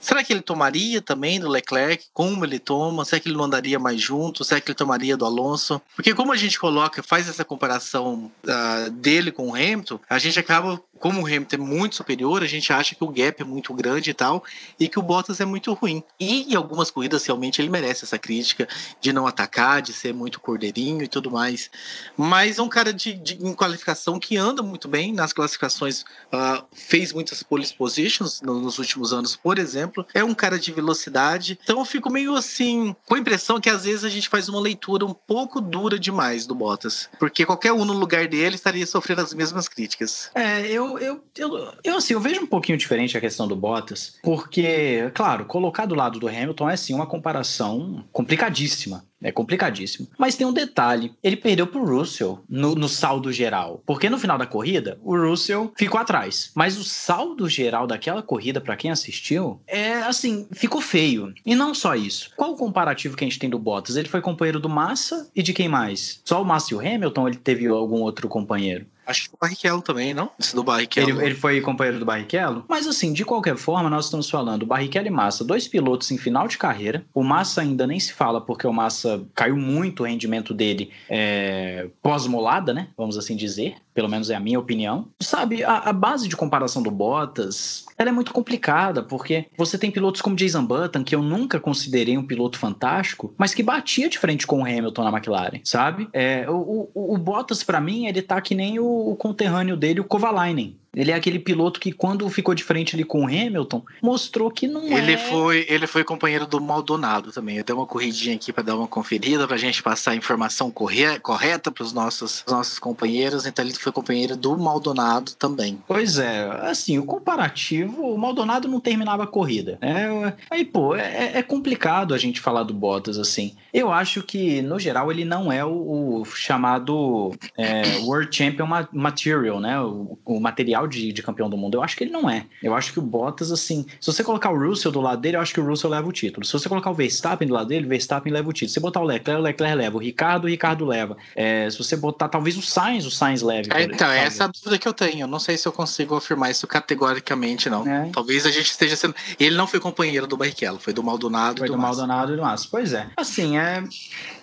Será 0.00 0.22
que 0.22 0.32
ele 0.32 0.42
tomaria 0.42 1.00
também 1.00 1.40
do 1.40 1.48
Leclerc? 1.48 2.06
Como 2.12 2.44
ele 2.44 2.58
toma? 2.58 3.04
Será 3.04 3.20
que 3.20 3.28
ele 3.28 3.36
não 3.36 3.44
andaria 3.44 3.78
mais 3.78 4.00
junto? 4.00 4.44
Será 4.44 4.60
que 4.60 4.68
ele 4.68 4.76
tomaria 4.76 5.16
do 5.16 5.24
Alonso? 5.24 5.80
Porque 5.94 6.14
como 6.14 6.32
a 6.32 6.36
gente 6.36 6.58
coloca, 6.58 7.02
faz 7.02 7.28
essa 7.28 7.44
comparação 7.44 8.30
uh, 8.44 8.90
dele 8.90 9.32
com 9.32 9.48
o 9.48 9.54
Hamilton, 9.54 9.98
a 10.08 10.18
gente 10.18 10.38
acaba 10.38 10.80
como 10.98 11.22
o 11.22 11.26
Hamilton 11.26 11.56
é 11.56 11.58
muito 11.58 11.96
superior, 11.96 12.42
a 12.42 12.46
gente 12.46 12.72
acha 12.72 12.94
que 12.94 13.04
o 13.04 13.08
gap 13.08 13.40
é 13.40 13.44
muito 13.44 13.72
grande 13.74 14.10
e 14.10 14.14
tal, 14.14 14.42
e 14.78 14.88
que 14.88 14.98
o 14.98 15.02
Bottas 15.02 15.40
é 15.40 15.44
muito 15.44 15.72
ruim. 15.74 16.02
E 16.18 16.52
em 16.52 16.56
algumas 16.56 16.90
corridas, 16.90 17.24
realmente, 17.24 17.60
ele 17.60 17.68
merece 17.68 18.04
essa 18.04 18.18
crítica 18.18 18.68
de 19.00 19.12
não 19.12 19.26
atacar, 19.26 19.82
de 19.82 19.92
ser 19.92 20.14
muito 20.14 20.40
cordeirinho 20.40 21.02
e 21.02 21.08
tudo 21.08 21.30
mais. 21.30 21.70
Mas 22.16 22.58
é 22.58 22.62
um 22.62 22.68
cara 22.68 22.92
de, 22.92 23.12
de 23.14 23.34
em 23.34 23.54
qualificação 23.54 24.18
que 24.18 24.36
anda 24.36 24.62
muito 24.62 24.88
bem 24.88 25.12
nas 25.12 25.32
classificações, 25.32 26.02
uh, 26.32 26.64
fez 26.72 27.12
muitas 27.12 27.42
pole 27.42 27.66
positions 27.76 28.40
nos 28.40 28.78
últimos 28.78 29.12
anos, 29.12 29.36
por 29.36 29.58
exemplo. 29.58 29.85
É 30.14 30.24
um 30.24 30.34
cara 30.34 30.58
de 30.58 30.72
velocidade. 30.72 31.58
Então 31.62 31.78
eu 31.78 31.84
fico 31.84 32.10
meio 32.10 32.34
assim, 32.34 32.94
com 33.06 33.14
a 33.14 33.18
impressão 33.18 33.60
que 33.60 33.70
às 33.70 33.84
vezes 33.84 34.04
a 34.04 34.08
gente 34.08 34.28
faz 34.28 34.48
uma 34.48 34.60
leitura 34.60 35.04
um 35.04 35.14
pouco 35.14 35.60
dura 35.60 35.98
demais 35.98 36.46
do 36.46 36.54
Bottas. 36.54 37.08
Porque 37.18 37.44
qualquer 37.44 37.72
um 37.72 37.84
no 37.84 37.92
lugar 37.92 38.26
dele 38.26 38.56
estaria 38.56 38.86
sofrendo 38.86 39.22
as 39.22 39.32
mesmas 39.34 39.68
críticas. 39.68 40.30
É, 40.34 40.66
eu 40.66 40.98
eu, 40.98 41.24
eu, 41.36 41.72
eu, 41.84 41.96
assim, 41.96 42.14
eu 42.14 42.20
vejo 42.20 42.42
um 42.42 42.46
pouquinho 42.46 42.78
diferente 42.78 43.16
a 43.16 43.20
questão 43.20 43.46
do 43.46 43.56
Bottas, 43.56 44.18
porque, 44.22 45.10
claro, 45.14 45.44
colocar 45.44 45.86
do 45.86 45.94
lado 45.94 46.18
do 46.18 46.28
Hamilton 46.28 46.70
é 46.70 46.76
sim 46.76 46.94
uma 46.94 47.06
comparação 47.06 48.04
complicadíssima. 48.12 49.04
É 49.22 49.32
complicadíssimo. 49.32 50.08
Mas 50.18 50.36
tem 50.36 50.46
um 50.46 50.52
detalhe: 50.52 51.12
ele 51.22 51.36
perdeu 51.36 51.66
pro 51.66 51.84
Russell 51.84 52.44
no, 52.48 52.74
no, 52.74 52.88
saldo 52.88 53.32
geral. 53.32 53.82
Porque 53.86 54.10
no 54.10 54.18
final 54.18 54.38
da 54.38 54.46
corrida, 54.46 54.98
o 55.02 55.16
Russell 55.16 55.72
ficou 55.76 55.98
atrás. 55.98 56.50
Mas 56.54 56.78
o 56.78 56.84
saldo 56.84 57.48
geral 57.48 57.86
daquela 57.86 58.22
corrida, 58.22 58.60
para 58.60 58.76
quem 58.76 58.90
assistiu, 58.90 59.60
é 59.66 59.94
assim, 59.94 60.46
ficou 60.52 60.80
feio. 60.80 61.34
E 61.44 61.54
não 61.54 61.74
só 61.74 61.94
isso. 61.94 62.30
Qual 62.36 62.52
o 62.52 62.56
comparativo 62.56 63.16
que 63.16 63.24
a 63.24 63.26
gente 63.26 63.38
tem 63.38 63.50
do 63.50 63.58
Bottas? 63.58 63.96
Ele 63.96 64.08
foi 64.08 64.20
companheiro 64.20 64.60
do 64.60 64.68
Massa 64.68 65.30
e 65.34 65.42
de 65.42 65.52
quem 65.52 65.68
mais? 65.68 66.20
Só 66.24 66.42
o 66.42 66.44
Massa 66.44 66.74
e 66.74 66.76
o 66.76 66.80
Hamilton 66.80 67.28
ele 67.28 67.36
teve 67.36 67.66
algum 67.66 68.00
outro 68.00 68.28
companheiro? 68.28 68.86
Acho 69.06 69.28
que 69.28 69.34
o 69.34 69.38
Barrichello 69.40 69.82
também, 69.82 70.12
não? 70.12 70.30
Esse 70.38 70.54
do 70.54 70.62
Barrichello. 70.62 71.10
Ele, 71.10 71.26
ele, 71.26 71.34
foi 71.34 71.60
companheiro 71.60 71.98
do 71.98 72.04
Barrichello? 72.04 72.64
Mas 72.68 72.86
assim, 72.86 73.12
de 73.12 73.24
qualquer 73.24 73.56
forma, 73.56 73.88
nós 73.88 74.06
estamos 74.06 74.28
falando 74.28 74.66
Barrichello 74.66 75.06
e 75.06 75.10
Massa, 75.10 75.44
dois 75.44 75.68
pilotos 75.68 76.10
em 76.10 76.18
final 76.18 76.48
de 76.48 76.58
carreira. 76.58 77.04
O 77.14 77.22
Massa 77.22 77.60
ainda 77.60 77.86
nem 77.86 78.00
se 78.00 78.12
fala, 78.12 78.40
porque 78.40 78.66
o 78.66 78.72
Massa 78.72 79.24
caiu 79.34 79.56
muito 79.56 80.02
o 80.02 80.06
rendimento 80.06 80.52
dele 80.52 80.90
é, 81.08 81.88
pós-molada, 82.02 82.74
né? 82.74 82.88
Vamos 82.96 83.16
assim 83.16 83.36
dizer. 83.36 83.76
Pelo 83.94 84.08
menos 84.08 84.28
é 84.28 84.34
a 84.34 84.40
minha 84.40 84.58
opinião. 84.58 85.08
Sabe, 85.20 85.64
a, 85.64 85.78
a 85.78 85.92
base 85.92 86.28
de 86.28 86.36
comparação 86.36 86.82
do 86.82 86.90
Bottas 86.90 87.86
ela 87.98 88.10
é 88.10 88.12
muito 88.12 88.32
complicada, 88.32 89.02
porque 89.02 89.46
você 89.56 89.78
tem 89.78 89.90
pilotos 89.90 90.20
como 90.20 90.36
Jason 90.36 90.64
Button, 90.64 91.02
que 91.02 91.14
eu 91.14 91.22
nunca 91.22 91.58
considerei 91.58 92.18
um 92.18 92.26
piloto 92.26 92.58
fantástico, 92.58 93.34
mas 93.38 93.54
que 93.54 93.62
batia 93.62 94.08
de 94.08 94.18
frente 94.18 94.46
com 94.46 94.60
o 94.60 94.64
Hamilton 94.64 95.04
na 95.04 95.16
McLaren, 95.16 95.60
sabe? 95.64 96.08
É, 96.12 96.48
o, 96.48 96.90
o, 96.94 97.14
o 97.14 97.18
Bottas, 97.18 97.62
para 97.62 97.80
mim, 97.80 98.06
ele 98.06 98.20
tá 98.20 98.40
que 98.40 98.54
nem 98.54 98.78
o, 98.78 98.84
o 98.96 99.16
conterrâneo 99.16 99.76
dele, 99.76 100.00
o 100.00 100.04
Kovalainen. 100.04 100.78
Ele 100.96 101.10
é 101.10 101.14
aquele 101.14 101.38
piloto 101.38 101.78
que, 101.78 101.92
quando 101.92 102.28
ficou 102.30 102.54
de 102.54 102.64
frente 102.64 102.96
ali 102.96 103.04
com 103.04 103.24
o 103.24 103.26
Hamilton, 103.26 103.84
mostrou 104.02 104.50
que 104.50 104.66
não 104.66 104.84
ele 104.84 105.12
é. 105.12 105.18
Foi, 105.18 105.66
ele 105.68 105.86
foi 105.86 106.02
companheiro 106.02 106.46
do 106.46 106.58
Maldonado 106.58 107.30
também. 107.30 107.58
Eu 107.58 107.64
dei 107.64 107.76
uma 107.76 107.86
corridinha 107.86 108.34
aqui 108.34 108.50
para 108.50 108.62
dar 108.62 108.76
uma 108.76 108.88
conferida, 108.88 109.46
para 109.46 109.56
a 109.56 109.58
gente 109.58 109.82
passar 109.82 110.12
a 110.12 110.16
informação 110.16 110.70
corre 110.70 111.18
correta 111.20 111.70
para 111.70 111.84
os 111.84 111.92
nossos, 111.92 112.42
nossos 112.48 112.78
companheiros. 112.78 113.44
Então, 113.44 113.62
ele 113.62 113.74
foi 113.74 113.92
companheiro 113.92 114.36
do 114.36 114.56
Maldonado 114.56 115.32
também. 115.32 115.78
Pois 115.86 116.18
é, 116.18 116.48
assim, 116.62 116.98
o 116.98 117.04
comparativo, 117.04 118.02
o 118.02 118.16
Maldonado 118.16 118.66
não 118.66 118.80
terminava 118.80 119.24
a 119.24 119.26
corrida. 119.26 119.78
Né? 119.82 120.34
Aí, 120.50 120.64
pô, 120.64 120.96
é, 120.96 121.32
é 121.34 121.42
complicado 121.42 122.14
a 122.14 122.18
gente 122.18 122.40
falar 122.40 122.62
do 122.62 122.72
Bottas 122.72 123.18
assim. 123.18 123.54
Eu 123.72 123.92
acho 123.92 124.22
que, 124.22 124.62
no 124.62 124.78
geral, 124.78 125.10
ele 125.10 125.24
não 125.24 125.52
é 125.52 125.62
o, 125.62 126.20
o 126.20 126.24
chamado 126.24 127.34
é, 127.58 127.98
World 127.98 128.34
Champion 128.34 128.66
Material, 128.92 129.60
né? 129.60 129.78
O, 129.80 130.18
o 130.24 130.40
material 130.40 130.85
de, 130.86 131.12
de, 131.12 131.22
campeão 131.22 131.48
do 131.48 131.56
mundo. 131.56 131.76
Eu 131.76 131.82
acho 131.82 131.96
que 131.96 132.04
ele 132.04 132.10
não 132.10 132.28
é. 132.28 132.46
Eu 132.62 132.74
acho 132.74 132.92
que 132.92 132.98
o 132.98 133.02
Bottas, 133.02 133.50
assim, 133.50 133.86
se 134.00 134.12
você 134.12 134.22
colocar 134.22 134.50
o 134.50 134.58
Russell 134.58 134.92
do 134.92 135.00
lado 135.00 135.20
dele, 135.20 135.36
eu 135.36 135.40
acho 135.40 135.52
que 135.52 135.60
o 135.60 135.66
Russell 135.66 135.90
leva 135.90 136.08
o 136.08 136.12
título. 136.12 136.44
Se 136.44 136.52
você 136.52 136.68
colocar 136.68 136.90
o 136.90 136.94
Verstappen 136.94 137.46
do 137.48 137.54
lado 137.54 137.68
dele, 137.68 137.86
o 137.86 137.88
Verstappen 137.88 138.32
leva 138.32 138.48
o 138.48 138.52
título. 138.52 138.68
Se 138.68 138.74
você 138.74 138.80
botar 138.80 139.00
o 139.00 139.04
Leclerc, 139.04 139.40
o 139.40 139.44
Leclerc 139.44 139.76
leva. 139.76 139.96
O 139.96 140.00
Ricardo, 140.00 140.44
o 140.44 140.48
Ricardo 140.48 140.84
leva. 140.84 141.16
É, 141.34 141.68
se 141.70 141.78
você 141.78 141.96
botar 141.96 142.28
talvez 142.28 142.56
o 142.56 142.62
Sainz, 142.62 143.06
o 143.06 143.10
Sainz 143.10 143.42
leve. 143.42 143.68
É, 143.72 143.82
então, 143.82 144.10
é 144.10 144.24
essa 144.24 144.44
a 144.44 144.46
dúvida 144.48 144.78
que 144.78 144.86
eu 144.86 144.92
tenho. 144.92 145.22
Eu 145.22 145.28
não 145.28 145.38
sei 145.38 145.56
se 145.56 145.66
eu 145.66 145.72
consigo 145.72 146.14
afirmar 146.14 146.50
isso 146.50 146.66
categoricamente, 146.66 147.68
não. 147.68 147.86
É. 147.86 148.10
Talvez 148.12 148.46
a 148.46 148.50
gente 148.50 148.70
esteja 148.70 148.96
sendo. 148.96 149.14
Ele 149.38 149.56
não 149.56 149.66
foi 149.66 149.80
companheiro 149.80 150.26
do 150.26 150.36
Barrichello, 150.36 150.78
foi 150.78 150.92
do 150.92 151.02
Maldonado. 151.02 151.58
Foi 151.58 151.68
do, 151.68 151.74
do 151.74 151.78
Maldonado 151.78 152.32
e 152.32 152.36
do 152.36 152.42
Massa. 152.42 152.68
Pois 152.70 152.92
é. 152.92 153.06
Assim, 153.16 153.58
é, 153.58 153.82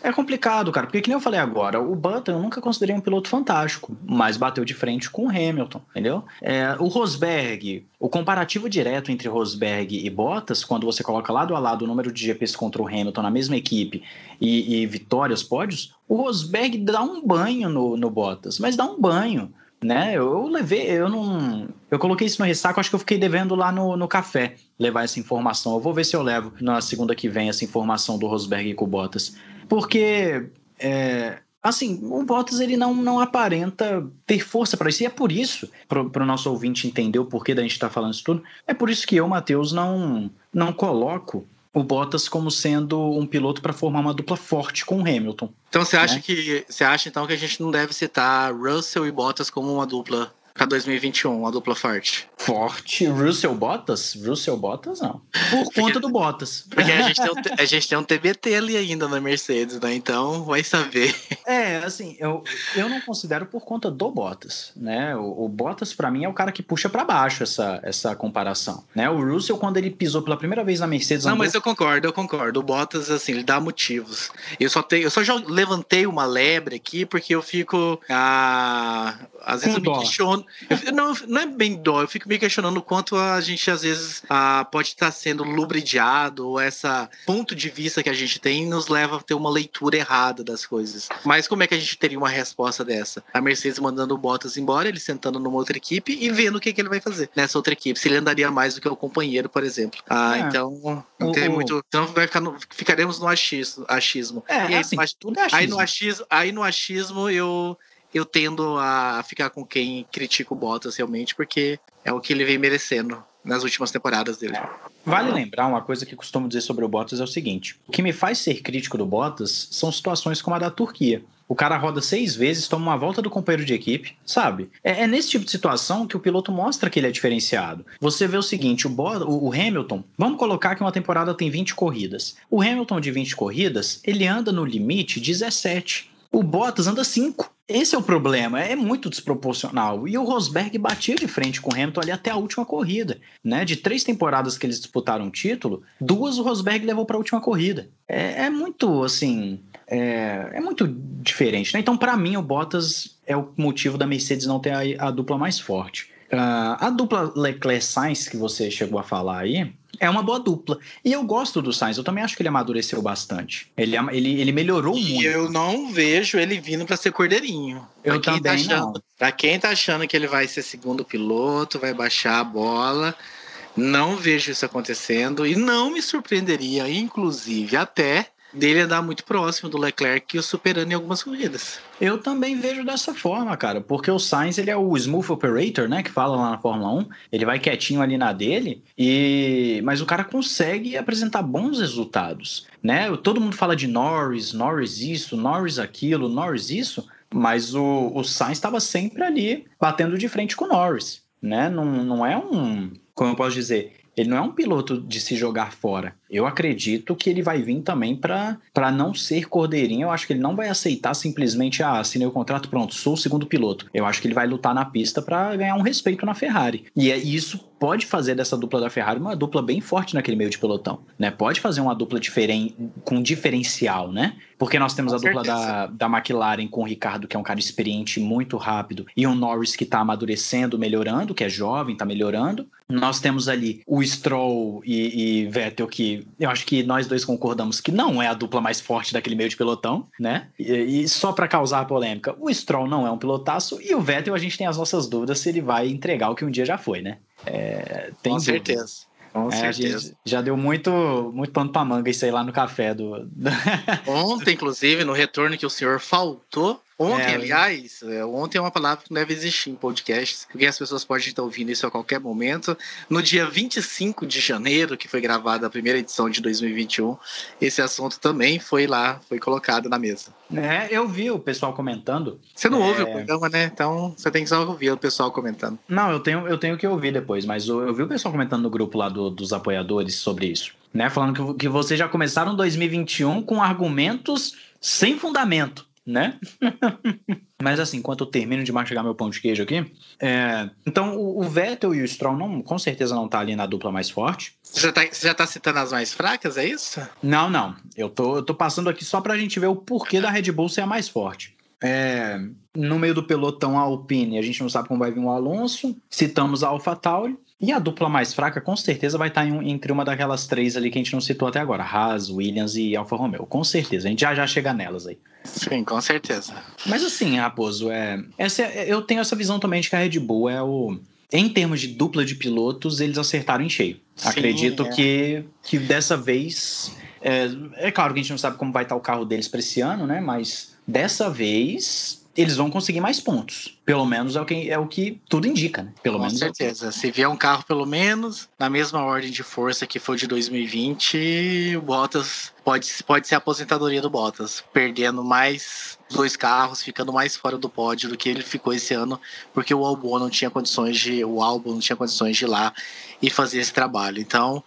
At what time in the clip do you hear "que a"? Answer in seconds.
47.25-47.37, 88.03-88.13, 91.67-91.79, 310.91-311.01, 319.89-319.99, 328.13-328.23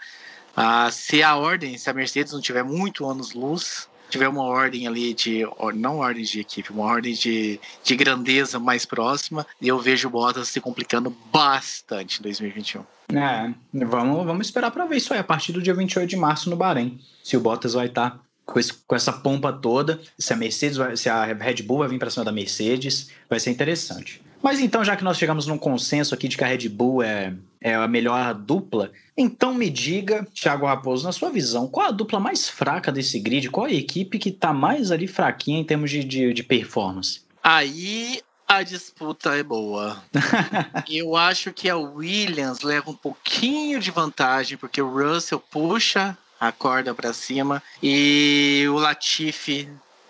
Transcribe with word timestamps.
ah, 0.57 0.89
se 0.91 1.23
a 1.23 1.37
ordem, 1.37 1.77
se 1.77 1.91
a 1.91 1.95
Mercedes 1.95 2.33
não 2.33 2.41
tiver 2.41 2.63
muito 2.63 3.07
anos 3.09 3.33
luz, 3.33 3.89
tiver 4.09 4.29
uma 4.29 4.42
ordem 4.42 4.87
ali 4.87 5.12
de. 5.14 5.45
Não 5.75 5.99
ordem 5.99 6.25
de 6.25 6.40
equipe, 6.40 6.71
uma 6.71 6.85
ordem 6.85 7.14
de, 7.14 7.61
de 7.83 7.97
grandeza 7.97 8.59
mais 8.59 8.85
próxima, 8.85 9.47
e 9.61 9.69
eu 9.69 9.79
vejo 9.79 10.09
o 10.09 10.11
Bottas 10.11 10.49
se 10.49 10.61
complicando 10.61 11.14
bastante 11.33 12.21
em 12.21 12.23
2021. 12.23 12.83
É, 13.12 13.53
vamos, 13.73 14.27
vamos 14.27 14.47
esperar 14.47 14.71
para 14.71 14.85
ver 14.85 14.97
isso 14.97 15.12
aí 15.12 15.21
a 15.21 15.25
partir 15.25 15.53
do 15.53 15.62
dia 15.62 15.75
28 15.75 16.09
de 16.09 16.16
março 16.16 16.51
no 16.51 16.57
Bahrein. 16.57 17.01
Se 17.23 17.37
o 17.37 17.40
Bottas 17.40 17.75
vai 17.75 17.87
estar 17.87 18.11
tá 18.11 18.21
com, 18.45 18.59
esse, 18.59 18.73
com 18.73 18.95
essa 18.95 19.12
pompa 19.12 19.53
toda, 19.53 20.01
se 20.19 20.33
a 20.33 20.37
Mercedes, 20.37 20.77
vai, 20.77 20.97
se 20.97 21.09
a 21.09 21.25
Red 21.25 21.62
Bull 21.62 21.79
vai 21.79 21.88
vir 21.88 21.99
para 21.99 22.11
cima 22.11 22.25
da 22.25 22.33
Mercedes, 22.33 23.11
vai 23.29 23.38
ser 23.38 23.51
interessante. 23.51 24.23
Mas 24.47 24.61
então, 24.61 24.85
já 24.85 24.95
que 24.95 25.03
nós 25.03 25.19
chegamos 25.19 25.49
num 25.49 25.59
consenso 25.59 26.15
aqui 26.15 26.29
de 26.29 26.37
que 26.37 26.45
a 26.45 26.47
Red 26.47 26.69
Bull 26.69 27.03
é, 27.03 27.35
é 27.61 27.75
a 27.75 27.89
melhor 27.89 28.33
dupla, 28.33 28.93
então 29.17 29.53
me 29.53 29.69
diga, 29.69 30.25
Thiago 30.33 30.67
Raposo, 30.67 31.05
na 31.05 31.11
sua 31.11 31.31
visão, 31.31 31.67
qual 31.67 31.89
a 31.89 31.91
dupla 31.91 32.21
mais 32.21 32.49
fraca 32.49 32.93
desse 32.93 33.19
grid? 33.19 33.51
Qual 33.51 33.67
a 33.67 33.73
equipe 33.73 34.21
que 34.21 34.29
está 34.29 34.53
mais 34.53 34.93
ali 34.93 35.09
fraquinha 35.09 35.59
em 35.59 35.65
termos 35.65 35.91
de, 35.91 36.05
de, 36.05 36.33
de 36.33 36.45
performance? 36.45 37.23
Aí 37.43 38.23
a 38.47 38.63
disputa 38.63 39.37
é 39.37 39.43
boa. 39.43 40.01
Eu 40.89 41.17
acho 41.17 41.53
que 41.53 41.69
a 41.69 41.77
Williams 41.77 42.61
leva 42.61 42.89
um 42.89 42.97
pouquinho 42.97 43.81
de 43.81 43.91
vantagem, 43.91 44.57
porque 44.57 44.81
o 44.81 44.89
Russell 44.89 45.41
puxa 45.41 46.17
a 46.39 46.53
corda 46.53 46.95
para 46.95 47.13
cima 47.13 47.61
e 47.83 48.65
o 48.69 48.75
Latifi 48.75 49.69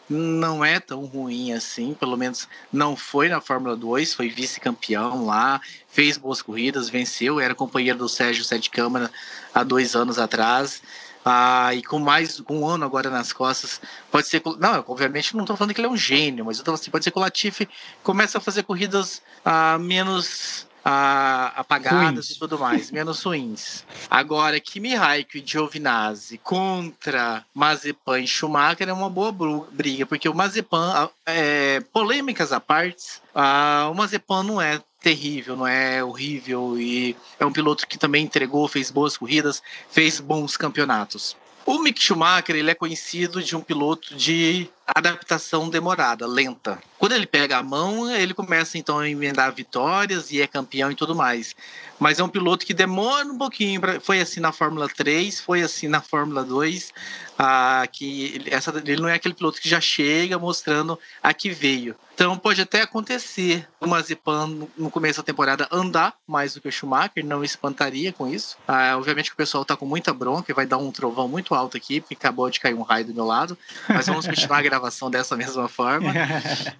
não 0.08 0.64
é 0.64 0.78
tão 0.78 1.04
ruim 1.04 1.52
assim, 1.52 1.94
pelo 1.94 2.16
menos 2.16 2.48
não 2.72 2.96
foi 2.96 3.28
na 3.28 3.40
Fórmula 3.40 3.76
2, 3.76 4.14
foi 4.14 4.28
vice-campeão 4.28 5.26
lá, 5.26 5.60
fez 5.88 6.16
boas 6.16 6.40
corridas, 6.40 6.88
venceu, 6.88 7.40
era 7.40 7.54
companheiro 7.54 7.98
do 7.98 8.08
Sérgio 8.08 8.44
Sete 8.44 8.70
Câmara 8.70 9.10
há 9.54 9.62
dois 9.62 9.94
anos 9.96 10.18
atrás. 10.18 10.82
Ah, 11.28 11.74
e 11.74 11.82
com 11.82 11.98
mais 11.98 12.40
um 12.48 12.64
ano 12.64 12.84
agora 12.84 13.10
nas 13.10 13.32
costas, 13.32 13.80
pode 14.12 14.28
ser. 14.28 14.40
Não, 14.60 14.84
obviamente 14.86 15.34
não 15.34 15.42
estou 15.42 15.56
falando 15.56 15.74
que 15.74 15.80
ele 15.80 15.88
é 15.88 15.90
um 15.90 15.96
gênio, 15.96 16.44
mas 16.44 16.58
eu 16.58 16.64
tô, 16.64 16.72
assim, 16.72 16.88
pode 16.88 17.02
ser 17.02 17.10
que 17.10 17.18
o 17.18 17.20
Latifi 17.20 17.68
comece 18.04 18.36
a 18.36 18.40
fazer 18.40 18.62
corridas 18.62 19.20
ah, 19.44 19.76
menos 19.76 20.65
ah, 20.88 21.52
apagadas 21.56 22.26
ruins. 22.26 22.30
e 22.30 22.38
tudo 22.38 22.56
mais, 22.56 22.92
menos 22.92 23.20
ruins. 23.20 23.84
Agora, 24.08 24.60
Kimi 24.60 24.94
Raikkonen 24.94 25.44
e 25.44 25.50
Giovinazzi 25.50 26.38
contra 26.38 27.44
Mazepan 27.52 28.20
e 28.20 28.26
Schumacher 28.28 28.88
é 28.88 28.92
uma 28.92 29.10
boa 29.10 29.34
briga, 29.72 30.06
porque 30.06 30.28
o 30.28 30.34
Mazepan 30.34 31.10
é, 31.26 31.80
polêmicas 31.92 32.52
à 32.52 32.60
parte, 32.60 33.20
uh, 33.34 33.90
o 33.90 33.94
Mazepan 33.94 34.44
não 34.44 34.62
é 34.62 34.80
terrível, 35.00 35.56
não 35.56 35.66
é 35.66 36.04
horrível 36.04 36.78
e 36.78 37.16
é 37.40 37.44
um 37.44 37.52
piloto 37.52 37.84
que 37.84 37.98
também 37.98 38.22
entregou, 38.22 38.68
fez 38.68 38.88
boas 38.88 39.16
corridas, 39.16 39.60
fez 39.90 40.20
bons 40.20 40.56
campeonatos. 40.56 41.36
O 41.64 41.80
Mick 41.80 42.00
Schumacher 42.00 42.54
ele 42.54 42.70
é 42.70 42.74
conhecido 42.74 43.42
de 43.42 43.56
um 43.56 43.60
piloto 43.60 44.14
de 44.14 44.70
adaptação 44.86 45.68
demorada, 45.68 46.26
lenta. 46.26 46.78
Quando 46.98 47.12
ele 47.12 47.26
pega 47.26 47.58
a 47.58 47.62
mão, 47.62 48.10
ele 48.10 48.32
começa 48.32 48.78
então 48.78 48.98
a 48.98 49.08
emendar 49.08 49.52
vitórias 49.52 50.30
e 50.30 50.40
é 50.40 50.46
campeão 50.46 50.90
e 50.90 50.94
tudo 50.94 51.14
mais. 51.14 51.54
Mas 51.98 52.18
é 52.18 52.24
um 52.24 52.28
piloto 52.28 52.64
que 52.64 52.74
demora 52.74 53.26
um 53.26 53.38
pouquinho. 53.38 53.80
Pra... 53.80 54.00
Foi 54.00 54.20
assim 54.20 54.40
na 54.40 54.52
Fórmula 54.52 54.88
3, 54.88 55.40
foi 55.40 55.62
assim 55.62 55.88
na 55.88 56.00
Fórmula 56.00 56.44
2. 56.44 56.92
Ah, 57.38 57.86
que 57.90 58.34
ele, 58.34 58.50
essa, 58.50 58.72
ele 58.84 59.00
não 59.00 59.08
é 59.08 59.14
aquele 59.14 59.34
piloto 59.34 59.60
que 59.60 59.68
já 59.68 59.80
chega 59.80 60.38
mostrando 60.38 60.98
a 61.22 61.34
que 61.34 61.50
veio. 61.50 61.94
Então 62.14 62.38
pode 62.38 62.62
até 62.62 62.80
acontecer 62.80 63.68
o 63.78 63.86
Mazepan 63.86 64.66
no 64.74 64.90
começo 64.90 65.18
da 65.18 65.22
temporada 65.22 65.68
andar 65.70 66.14
mais 66.26 66.54
do 66.54 66.62
que 66.62 66.68
o 66.68 66.72
Schumacher, 66.72 67.22
não 67.22 67.44
espantaria 67.44 68.10
com 68.10 68.26
isso. 68.26 68.56
Ah, 68.66 68.96
obviamente 68.96 69.28
que 69.28 69.34
o 69.34 69.36
pessoal 69.36 69.66
tá 69.66 69.76
com 69.76 69.84
muita 69.84 70.14
bronca 70.14 70.50
e 70.50 70.54
vai 70.54 70.64
dar 70.64 70.78
um 70.78 70.90
trovão 70.90 71.28
muito 71.28 71.54
alto 71.54 71.76
aqui, 71.76 72.00
porque 72.00 72.14
acabou 72.14 72.48
de 72.48 72.58
cair 72.58 72.72
um 72.72 72.80
raio 72.80 73.04
do 73.04 73.14
meu 73.14 73.26
lado. 73.26 73.56
Mas 73.86 74.06
vamos 74.06 74.26
continuar 74.26 74.62
gravação 74.76 75.10
dessa 75.10 75.36
mesma 75.36 75.68
forma. 75.68 76.12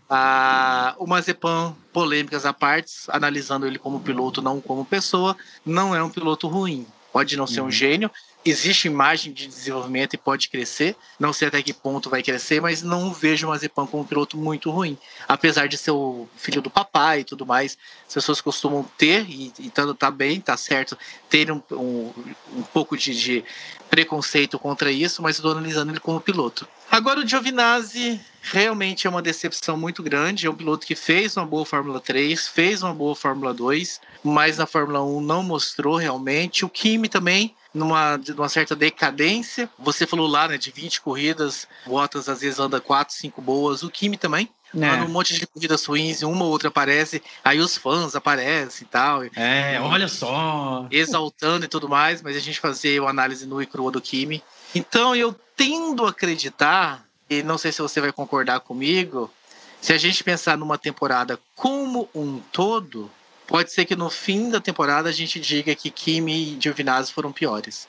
Ah, 0.08 0.94
o 0.98 1.06
Mazepan, 1.06 1.74
polêmicas 1.92 2.46
à 2.46 2.52
parte, 2.52 2.92
analisando 3.08 3.66
ele 3.66 3.78
como 3.78 4.00
piloto, 4.00 4.40
não 4.40 4.60
como 4.60 4.84
pessoa, 4.84 5.36
não 5.64 5.94
é 5.94 6.02
um 6.02 6.08
piloto 6.08 6.46
ruim. 6.46 6.86
Pode 7.12 7.36
não 7.36 7.46
ser 7.46 7.60
um 7.60 7.64
uhum. 7.64 7.70
gênio, 7.70 8.10
existe 8.50 8.86
imagem 8.86 9.32
de 9.32 9.46
desenvolvimento 9.46 10.14
e 10.14 10.18
pode 10.18 10.48
crescer. 10.48 10.96
Não 11.18 11.32
sei 11.32 11.48
até 11.48 11.62
que 11.62 11.72
ponto 11.72 12.08
vai 12.08 12.22
crescer, 12.22 12.60
mas 12.60 12.82
não 12.82 13.12
vejo 13.12 13.46
o 13.46 13.50
Mazepan 13.50 13.86
como 13.86 14.02
um 14.02 14.06
piloto 14.06 14.36
muito 14.36 14.70
ruim. 14.70 14.96
Apesar 15.26 15.66
de 15.66 15.76
ser 15.76 15.90
o 15.90 16.28
filho 16.36 16.62
do 16.62 16.70
papai 16.70 17.20
e 17.20 17.24
tudo 17.24 17.44
mais, 17.44 17.76
as 18.06 18.14
pessoas 18.14 18.40
costumam 18.40 18.84
ter, 18.96 19.28
e, 19.28 19.52
e 19.58 19.70
tá, 19.70 19.92
tá 19.94 20.10
bem, 20.10 20.40
tá 20.40 20.56
certo, 20.56 20.96
ter 21.28 21.50
um, 21.50 21.60
um, 21.72 22.12
um 22.54 22.62
pouco 22.62 22.96
de, 22.96 23.14
de, 23.14 23.44
preconceito 23.90 24.58
contra 24.58 24.90
isso, 24.90 25.22
mas 25.22 25.36
estou 25.36 25.52
analisando 25.52 25.92
ele 25.92 26.00
como 26.00 26.20
piloto. 26.20 26.66
Agora 26.90 27.20
o 27.20 27.26
Giovinazzi 27.26 28.20
realmente 28.42 29.06
é 29.06 29.10
uma 29.10 29.22
decepção 29.22 29.76
muito 29.76 30.02
grande. 30.02 30.46
É 30.46 30.50
um 30.50 30.54
piloto 30.54 30.86
que 30.86 30.94
fez 30.94 31.36
uma 31.36 31.46
boa 31.46 31.64
Fórmula 31.64 32.00
3, 32.00 32.46
fez 32.48 32.82
uma 32.82 32.94
boa 32.94 33.14
Fórmula 33.14 33.52
2, 33.52 34.00
mas 34.22 34.56
na 34.58 34.66
Fórmula 34.66 35.02
1 35.04 35.20
não 35.20 35.42
mostrou 35.42 35.96
realmente. 35.96 36.64
O 36.64 36.68
Kimi 36.68 37.08
também 37.08 37.55
numa, 37.76 38.16
numa 38.16 38.48
certa 38.48 38.74
decadência. 38.74 39.68
Você 39.78 40.06
falou 40.06 40.26
lá, 40.26 40.48
né, 40.48 40.58
de 40.58 40.70
20 40.70 41.00
corridas, 41.00 41.68
Bottas 41.86 42.28
às 42.28 42.40
vezes 42.40 42.58
anda 42.58 42.80
4, 42.80 43.14
5 43.14 43.40
boas, 43.40 43.82
o 43.82 43.90
Kimi 43.90 44.16
também. 44.16 44.48
É. 44.74 44.88
Anda 44.88 45.04
um 45.04 45.08
monte 45.08 45.34
de 45.34 45.46
corridas 45.46 45.84
ruins, 45.84 46.22
uma 46.22 46.44
ou 46.44 46.50
outra 46.50 46.68
aparece, 46.68 47.22
aí 47.44 47.60
os 47.60 47.76
fãs 47.76 48.16
aparecem 48.16 48.86
e 48.86 48.90
tal. 48.90 49.22
É, 49.36 49.78
olha 49.80 50.08
só. 50.08 50.86
Exaltando 50.90 51.64
e 51.64 51.68
tudo 51.68 51.88
mais, 51.88 52.20
mas 52.20 52.36
a 52.36 52.40
gente 52.40 52.58
fazer 52.58 53.00
uma 53.00 53.10
análise 53.10 53.46
nua 53.46 53.62
e 53.62 53.66
crua 53.66 53.90
do 53.90 54.00
Kimi. 54.00 54.42
Então 54.74 55.14
eu 55.14 55.34
tendo 55.56 56.04
a 56.04 56.10
acreditar, 56.10 57.04
e 57.30 57.42
não 57.42 57.56
sei 57.56 57.72
se 57.72 57.80
você 57.80 58.00
vai 58.00 58.12
concordar 58.12 58.60
comigo, 58.60 59.30
se 59.80 59.92
a 59.92 59.98
gente 59.98 60.24
pensar 60.24 60.58
numa 60.58 60.76
temporada 60.76 61.38
como 61.54 62.08
um 62.14 62.40
todo, 62.52 63.10
pode 63.46 63.72
ser 63.72 63.84
que 63.84 63.96
no 63.96 64.10
fim 64.10 64.50
da 64.50 64.60
temporada 64.60 65.08
a 65.08 65.12
gente 65.12 65.40
diga 65.40 65.74
que 65.74 65.90
Kimi 65.90 66.54
e 66.54 66.60
Giovinazzi 66.60 67.12
foram 67.12 67.32
piores. 67.32 67.88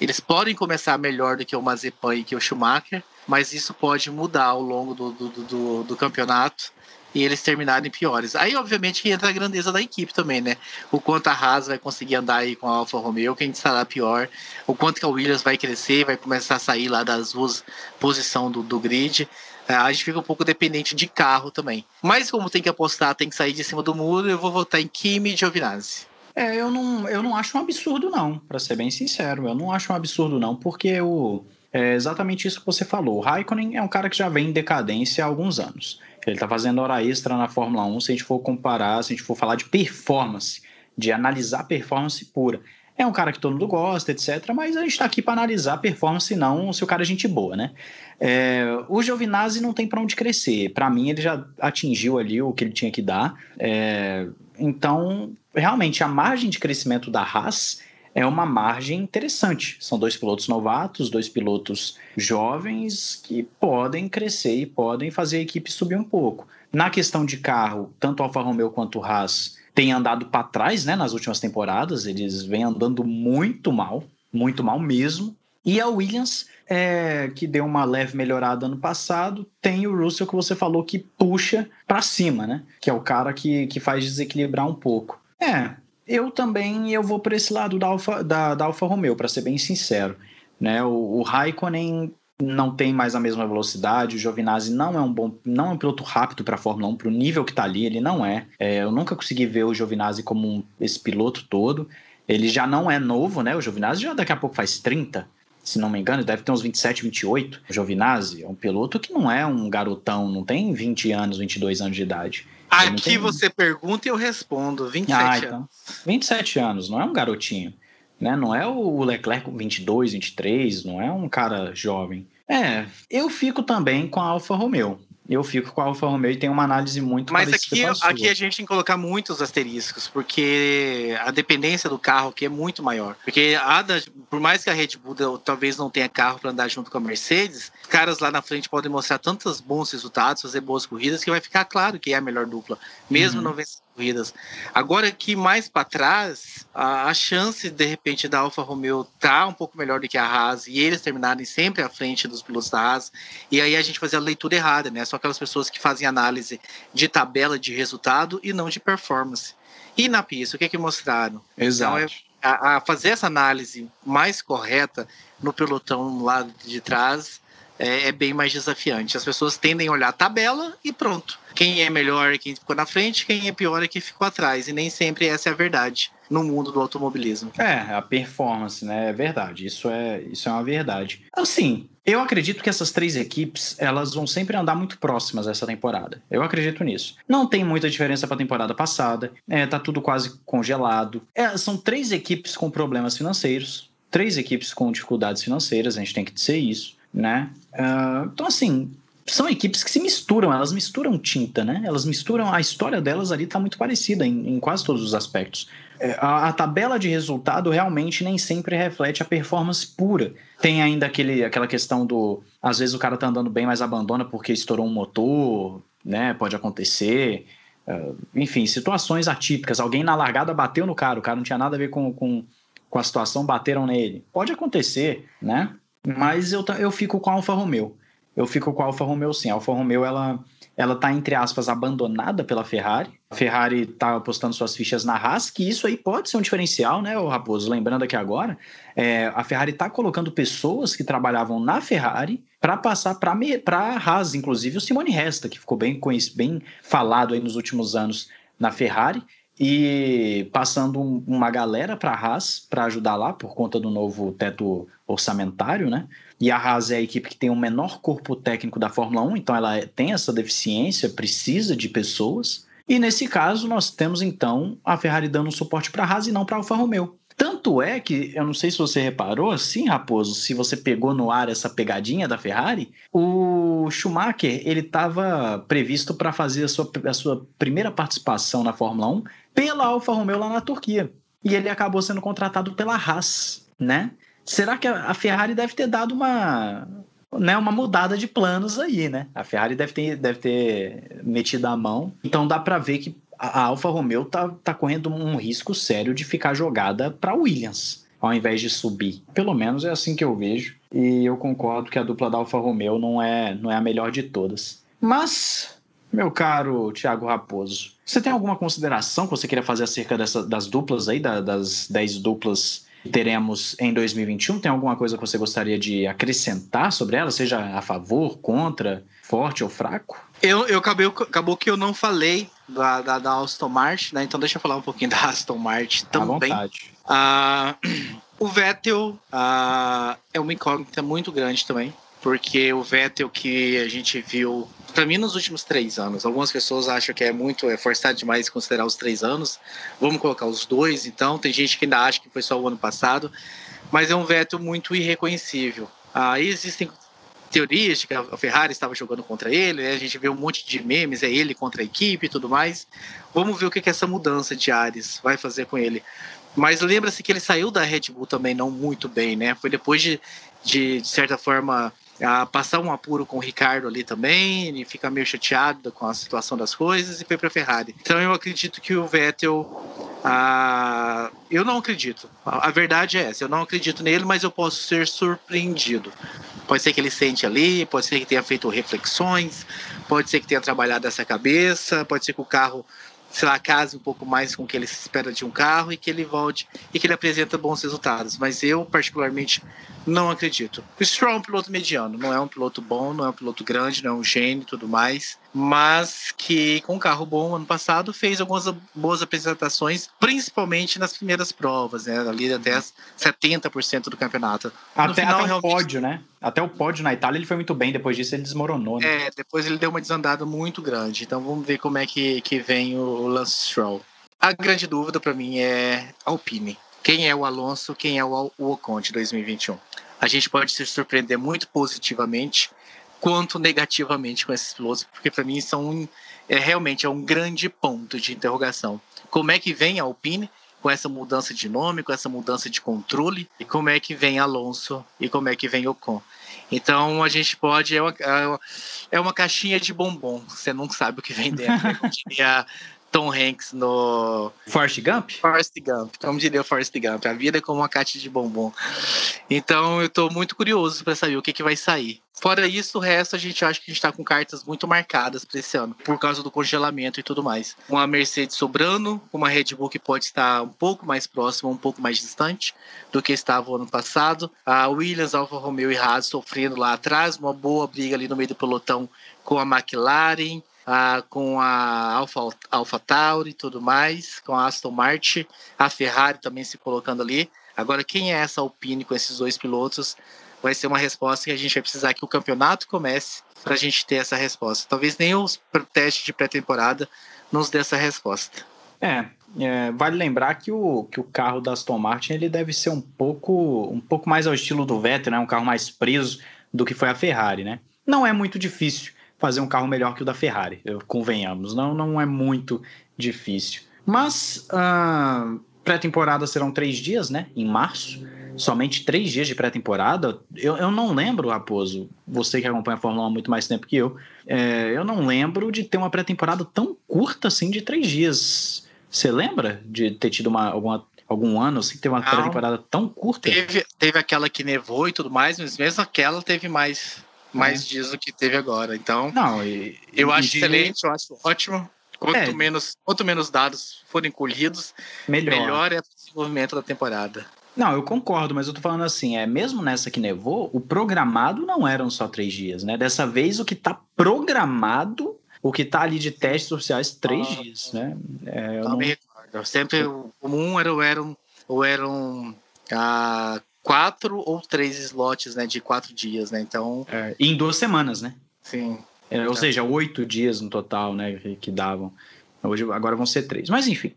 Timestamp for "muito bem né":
358.72-359.54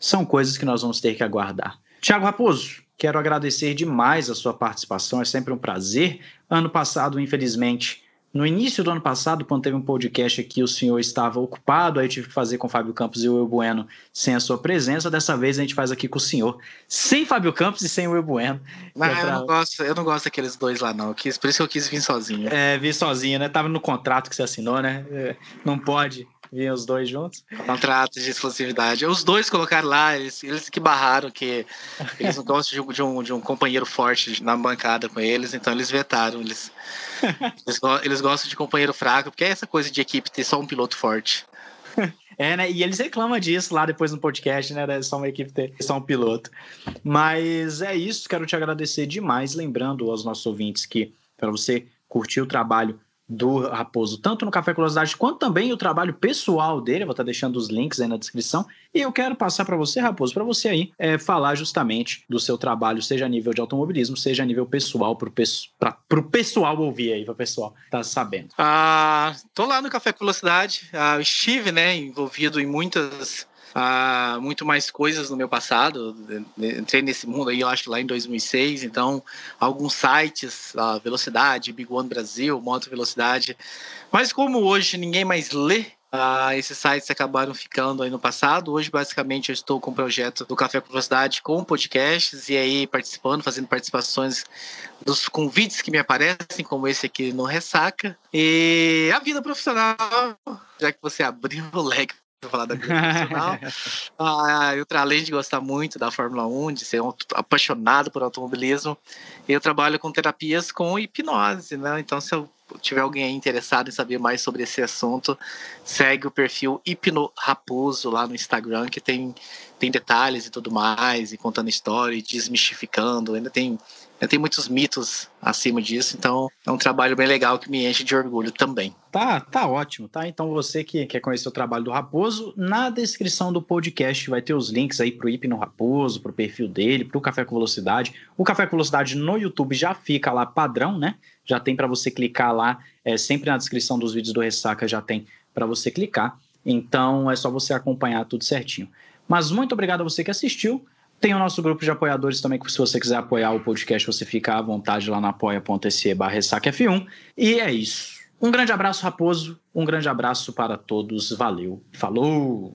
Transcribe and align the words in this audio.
são 0.00 0.24
coisas 0.24 0.58
que 0.58 0.64
nós 0.64 0.82
vamos 0.82 1.00
ter 1.00 1.14
que 1.14 1.22
aguardar. 1.22 1.78
Tiago 2.00 2.24
Raposo, 2.24 2.82
Quero 3.00 3.18
agradecer 3.18 3.72
demais 3.72 4.28
a 4.28 4.34
sua 4.34 4.52
participação, 4.52 5.22
é 5.22 5.24
sempre 5.24 5.54
um 5.54 5.56
prazer. 5.56 6.20
Ano 6.50 6.68
passado, 6.68 7.18
infelizmente, 7.18 8.04
no 8.32 8.46
início 8.46 8.84
do 8.84 8.90
ano 8.90 9.00
passado, 9.00 9.44
quando 9.44 9.62
teve 9.62 9.74
um 9.76 9.82
podcast 9.82 10.40
aqui, 10.40 10.62
o 10.62 10.68
senhor 10.68 10.98
estava 11.00 11.40
ocupado, 11.40 11.98
aí 11.98 12.06
eu 12.06 12.10
tive 12.10 12.28
que 12.28 12.32
fazer 12.32 12.58
com 12.58 12.68
o 12.68 12.70
Fábio 12.70 12.94
Campos 12.94 13.24
e 13.24 13.28
o 13.28 13.38
Eu 13.38 13.46
Bueno 13.46 13.88
sem 14.12 14.34
a 14.34 14.40
sua 14.40 14.56
presença. 14.56 15.10
Dessa 15.10 15.36
vez 15.36 15.58
a 15.58 15.62
gente 15.62 15.74
faz 15.74 15.90
aqui 15.90 16.06
com 16.06 16.18
o 16.18 16.20
senhor, 16.20 16.58
sem 16.86 17.26
Fábio 17.26 17.52
Campos 17.52 17.82
e 17.82 17.88
sem 17.88 18.06
o 18.06 18.14
Eu 18.14 18.22
Bueno. 18.22 18.60
Mas 18.94 19.18
é 19.18 19.20
pra... 19.20 19.30
eu, 19.30 19.38
não 19.38 19.46
gosto, 19.46 19.82
eu 19.82 19.94
não 19.94 20.04
gosto 20.04 20.24
daqueles 20.24 20.54
dois 20.54 20.80
lá, 20.80 20.94
não. 20.94 21.12
Por 21.12 21.28
isso 21.28 21.40
que 21.40 21.62
eu 21.62 21.68
quis 21.68 21.88
vir 21.88 22.00
sozinho. 22.00 22.48
É, 22.52 22.78
vir 22.78 22.94
sozinho, 22.94 23.38
né? 23.38 23.48
Tava 23.48 23.68
no 23.68 23.80
contrato 23.80 24.30
que 24.30 24.36
você 24.36 24.44
assinou, 24.44 24.80
né? 24.80 25.04
É, 25.10 25.36
não 25.64 25.78
pode 25.78 26.26
Vinham 26.52 26.74
os 26.74 26.84
dois 26.84 27.08
juntos? 27.08 27.44
Contrato 27.64 28.14
de 28.14 28.28
exclusividade. 28.28 29.06
Os 29.06 29.22
dois 29.22 29.48
colocaram 29.48 29.88
lá, 29.88 30.16
eles, 30.16 30.42
eles 30.42 30.68
que 30.68 30.80
barraram 30.80 31.30
que 31.30 31.64
eles 32.18 32.36
não 32.36 32.44
gostam 32.44 32.84
de 32.92 33.02
um, 33.02 33.22
de 33.22 33.32
um 33.32 33.40
companheiro 33.40 33.86
forte 33.86 34.42
na 34.42 34.56
bancada 34.56 35.08
com 35.08 35.20
eles, 35.20 35.54
então 35.54 35.72
eles 35.72 35.90
vetaram. 35.90 36.40
Eles, 36.40 36.72
eles, 37.66 37.80
eles 38.02 38.20
gostam 38.20 38.48
de 38.48 38.56
companheiro 38.56 38.92
fraco, 38.92 39.30
porque 39.30 39.44
é 39.44 39.48
essa 39.48 39.66
coisa 39.66 39.90
de 39.90 40.00
equipe 40.00 40.30
ter 40.30 40.42
só 40.42 40.58
um 40.58 40.66
piloto 40.66 40.96
forte. 40.96 41.46
É, 42.38 42.56
né? 42.56 42.70
E 42.70 42.82
eles 42.82 42.98
reclamam 42.98 43.38
disso 43.38 43.74
lá 43.74 43.84
depois 43.84 44.12
no 44.12 44.18
podcast, 44.18 44.72
né? 44.72 44.86
É 44.88 45.02
só 45.02 45.18
uma 45.18 45.28
equipe 45.28 45.52
ter 45.52 45.74
só 45.78 45.98
um 45.98 46.00
piloto. 46.00 46.50
Mas 47.04 47.82
é 47.82 47.94
isso, 47.94 48.26
quero 48.26 48.46
te 48.46 48.56
agradecer 48.56 49.04
demais. 49.04 49.54
Lembrando 49.54 50.10
aos 50.10 50.24
nossos 50.24 50.46
ouvintes 50.46 50.86
que, 50.86 51.12
para 51.36 51.50
você 51.50 51.84
curtir 52.08 52.40
o 52.40 52.46
trabalho 52.46 52.98
do 53.30 53.68
Raposo, 53.68 54.18
tanto 54.18 54.44
no 54.44 54.50
Café 54.50 54.74
Curiosidade 54.74 55.16
quanto 55.16 55.38
também 55.38 55.72
o 55.72 55.76
trabalho 55.76 56.12
pessoal 56.12 56.80
dele. 56.80 57.04
Eu 57.04 57.06
vou 57.06 57.12
estar 57.12 57.22
deixando 57.22 57.56
os 57.56 57.68
links 57.68 58.00
aí 58.00 58.08
na 58.08 58.16
descrição. 58.16 58.66
E 58.92 59.00
eu 59.00 59.12
quero 59.12 59.36
passar 59.36 59.64
para 59.64 59.76
você, 59.76 60.00
Raposo, 60.00 60.34
para 60.34 60.42
você 60.42 60.68
aí 60.68 60.92
é, 60.98 61.16
falar 61.16 61.54
justamente 61.54 62.24
do 62.28 62.40
seu 62.40 62.58
trabalho, 62.58 63.00
seja 63.00 63.26
a 63.26 63.28
nível 63.28 63.54
de 63.54 63.60
automobilismo, 63.60 64.16
seja 64.16 64.42
a 64.42 64.46
nível 64.46 64.66
pessoal, 64.66 65.16
para 65.16 66.18
o 66.18 66.22
pessoal 66.24 66.76
ouvir 66.76 67.12
aí, 67.12 67.24
para 67.24 67.32
o 67.32 67.36
pessoal 67.36 67.72
tá 67.88 68.02
sabendo. 68.02 68.48
Ah, 68.58 69.36
tô 69.54 69.64
lá 69.64 69.80
no 69.80 69.88
Café 69.88 70.12
Velocidade. 70.18 70.90
Ah, 70.92 71.20
estive 71.20 71.70
né, 71.70 71.96
envolvido 71.96 72.60
em 72.60 72.66
muitas 72.66 73.46
a 73.74 74.38
muito 74.40 74.64
mais 74.64 74.90
coisas 74.90 75.30
no 75.30 75.36
meu 75.36 75.48
passado. 75.48 76.16
Entrei 76.58 77.02
nesse 77.02 77.26
mundo 77.26 77.50
aí, 77.50 77.60
eu 77.60 77.68
acho, 77.68 77.90
lá 77.90 78.00
em 78.00 78.06
2006. 78.06 78.84
Então, 78.84 79.22
alguns 79.58 79.94
sites, 79.94 80.76
a 80.76 80.98
Velocidade, 80.98 81.72
Big 81.72 81.92
One 81.92 82.08
Brasil, 82.08 82.60
Moto 82.60 82.90
Velocidade. 82.90 83.56
Mas 84.10 84.32
como 84.32 84.60
hoje 84.60 84.96
ninguém 84.96 85.24
mais 85.24 85.50
lê, 85.50 85.86
ah, 86.12 86.56
esses 86.56 86.76
sites 86.76 87.08
acabaram 87.08 87.54
ficando 87.54 88.02
aí 88.02 88.10
no 88.10 88.18
passado. 88.18 88.72
Hoje, 88.72 88.90
basicamente, 88.90 89.50
eu 89.50 89.52
estou 89.52 89.80
com 89.80 89.92
o 89.92 89.94
projeto 89.94 90.44
do 90.44 90.56
Café 90.56 90.80
com 90.80 90.88
Velocidade 90.88 91.40
com 91.40 91.62
podcasts 91.62 92.48
e 92.48 92.56
aí 92.56 92.86
participando, 92.86 93.44
fazendo 93.44 93.68
participações 93.68 94.44
dos 95.04 95.28
convites 95.28 95.80
que 95.80 95.90
me 95.90 95.98
aparecem, 95.98 96.64
como 96.64 96.88
esse 96.88 97.06
aqui 97.06 97.32
no 97.32 97.44
Ressaca. 97.44 98.18
E 98.34 99.10
a 99.14 99.20
vida 99.20 99.40
profissional, 99.40 99.96
já 100.80 100.90
que 100.92 100.98
você 101.00 101.22
abriu 101.22 101.64
o 101.72 101.80
leque 101.80 102.14
para 102.40 102.50
falar 102.50 102.64
da 102.64 102.74
profissional. 102.74 103.58
ah, 104.18 104.74
eu, 104.74 104.86
além 104.94 105.22
de 105.22 105.30
gostar 105.30 105.60
muito 105.60 105.98
da 105.98 106.10
Fórmula 106.10 106.46
1, 106.46 106.72
de 106.72 106.84
ser 106.84 107.02
um 107.02 107.12
apaixonado 107.34 108.10
por 108.10 108.22
automobilismo, 108.22 108.96
eu 109.46 109.60
trabalho 109.60 109.98
com 109.98 110.10
terapias 110.10 110.72
com 110.72 110.98
hipnose, 110.98 111.76
né? 111.76 112.00
Então, 112.00 112.20
se 112.20 112.34
eu 112.34 112.48
tiver 112.80 113.00
alguém 113.00 113.36
interessado 113.36 113.88
em 113.88 113.92
saber 113.92 114.18
mais 114.18 114.40
sobre 114.40 114.62
esse 114.62 114.80
assunto, 114.80 115.36
segue 115.84 116.26
o 116.26 116.30
perfil 116.30 116.80
Hipno 116.86 117.30
Raposo 117.36 118.08
lá 118.08 118.26
no 118.26 118.34
Instagram, 118.34 118.88
que 118.88 119.00
tem, 119.00 119.34
tem 119.78 119.90
detalhes 119.90 120.46
e 120.46 120.50
tudo 120.50 120.70
mais, 120.70 121.32
e 121.32 121.36
contando 121.36 121.68
história, 121.68 122.16
e 122.16 122.22
desmistificando. 122.22 123.34
Ainda 123.34 123.50
tem 123.50 123.78
tem 124.28 124.38
muitos 124.38 124.68
mitos 124.68 125.28
acima 125.40 125.80
disso, 125.80 126.16
então 126.18 126.50
é 126.66 126.70
um 126.70 126.76
trabalho 126.76 127.16
bem 127.16 127.26
legal 127.26 127.58
que 127.58 127.70
me 127.70 127.86
enche 127.86 128.04
de 128.04 128.14
orgulho 128.14 128.52
também. 128.52 128.94
Tá, 129.10 129.40
tá 129.40 129.66
ótimo, 129.66 130.08
tá? 130.08 130.28
Então 130.28 130.50
você 130.50 130.84
que 130.84 131.06
quer 131.06 131.20
conhecer 131.20 131.48
o 131.48 131.52
trabalho 131.52 131.84
do 131.84 131.90
Raposo, 131.90 132.52
na 132.56 132.90
descrição 132.90 133.50
do 133.50 133.62
podcast 133.62 134.28
vai 134.28 134.42
ter 134.42 134.52
os 134.52 134.68
links 134.68 135.00
aí 135.00 135.10
pro 135.10 135.28
Hipno 135.28 135.56
Raposo, 135.56 136.20
pro 136.20 136.32
perfil 136.32 136.68
dele, 136.68 137.04
pro 137.04 137.20
Café 137.20 137.44
com 137.44 137.54
Velocidade. 137.54 138.14
O 138.36 138.44
Café 138.44 138.66
com 138.66 138.72
Velocidade 138.72 139.16
no 139.16 139.38
YouTube 139.38 139.74
já 139.74 139.94
fica 139.94 140.30
lá 140.30 140.44
padrão, 140.44 140.98
né? 140.98 141.14
Já 141.44 141.58
tem 141.58 141.74
para 141.74 141.86
você 141.86 142.10
clicar 142.10 142.54
lá, 142.54 142.78
é, 143.04 143.16
sempre 143.16 143.50
na 143.50 143.56
descrição 143.56 143.98
dos 143.98 144.12
vídeos 144.12 144.34
do 144.34 144.40
Ressaca 144.40 144.86
já 144.86 145.00
tem 145.00 145.26
para 145.54 145.64
você 145.64 145.90
clicar. 145.90 146.38
Então 146.64 147.30
é 147.30 147.36
só 147.36 147.50
você 147.50 147.72
acompanhar 147.72 148.24
tudo 148.26 148.44
certinho. 148.44 148.88
Mas 149.26 149.50
muito 149.50 149.72
obrigado 149.72 150.02
a 150.02 150.04
você 150.04 150.22
que 150.22 150.30
assistiu. 150.30 150.84
Tem 151.20 151.34
o 151.34 151.38
nosso 151.38 151.62
grupo 151.62 151.84
de 151.84 151.90
apoiadores 151.90 152.40
também, 152.40 152.58
que 152.58 152.72
se 152.72 152.78
você 152.78 152.98
quiser 152.98 153.16
apoiar 153.16 153.52
o 153.52 153.60
podcast, 153.60 154.06
você 154.06 154.24
fica 154.24 154.56
à 154.56 154.62
vontade 154.62 155.10
lá 155.10 155.20
na 155.20 155.28
apoia.se 155.28 156.14
barra 156.14 156.38
F1. 156.38 157.06
E 157.36 157.60
é 157.60 157.70
isso. 157.70 158.18
Um 158.40 158.50
grande 158.50 158.72
abraço, 158.72 159.02
Raposo. 159.02 159.60
Um 159.74 159.84
grande 159.84 160.08
abraço 160.08 160.52
para 160.54 160.78
todos. 160.78 161.30
Valeu. 161.32 161.82
Falou! 161.92 162.74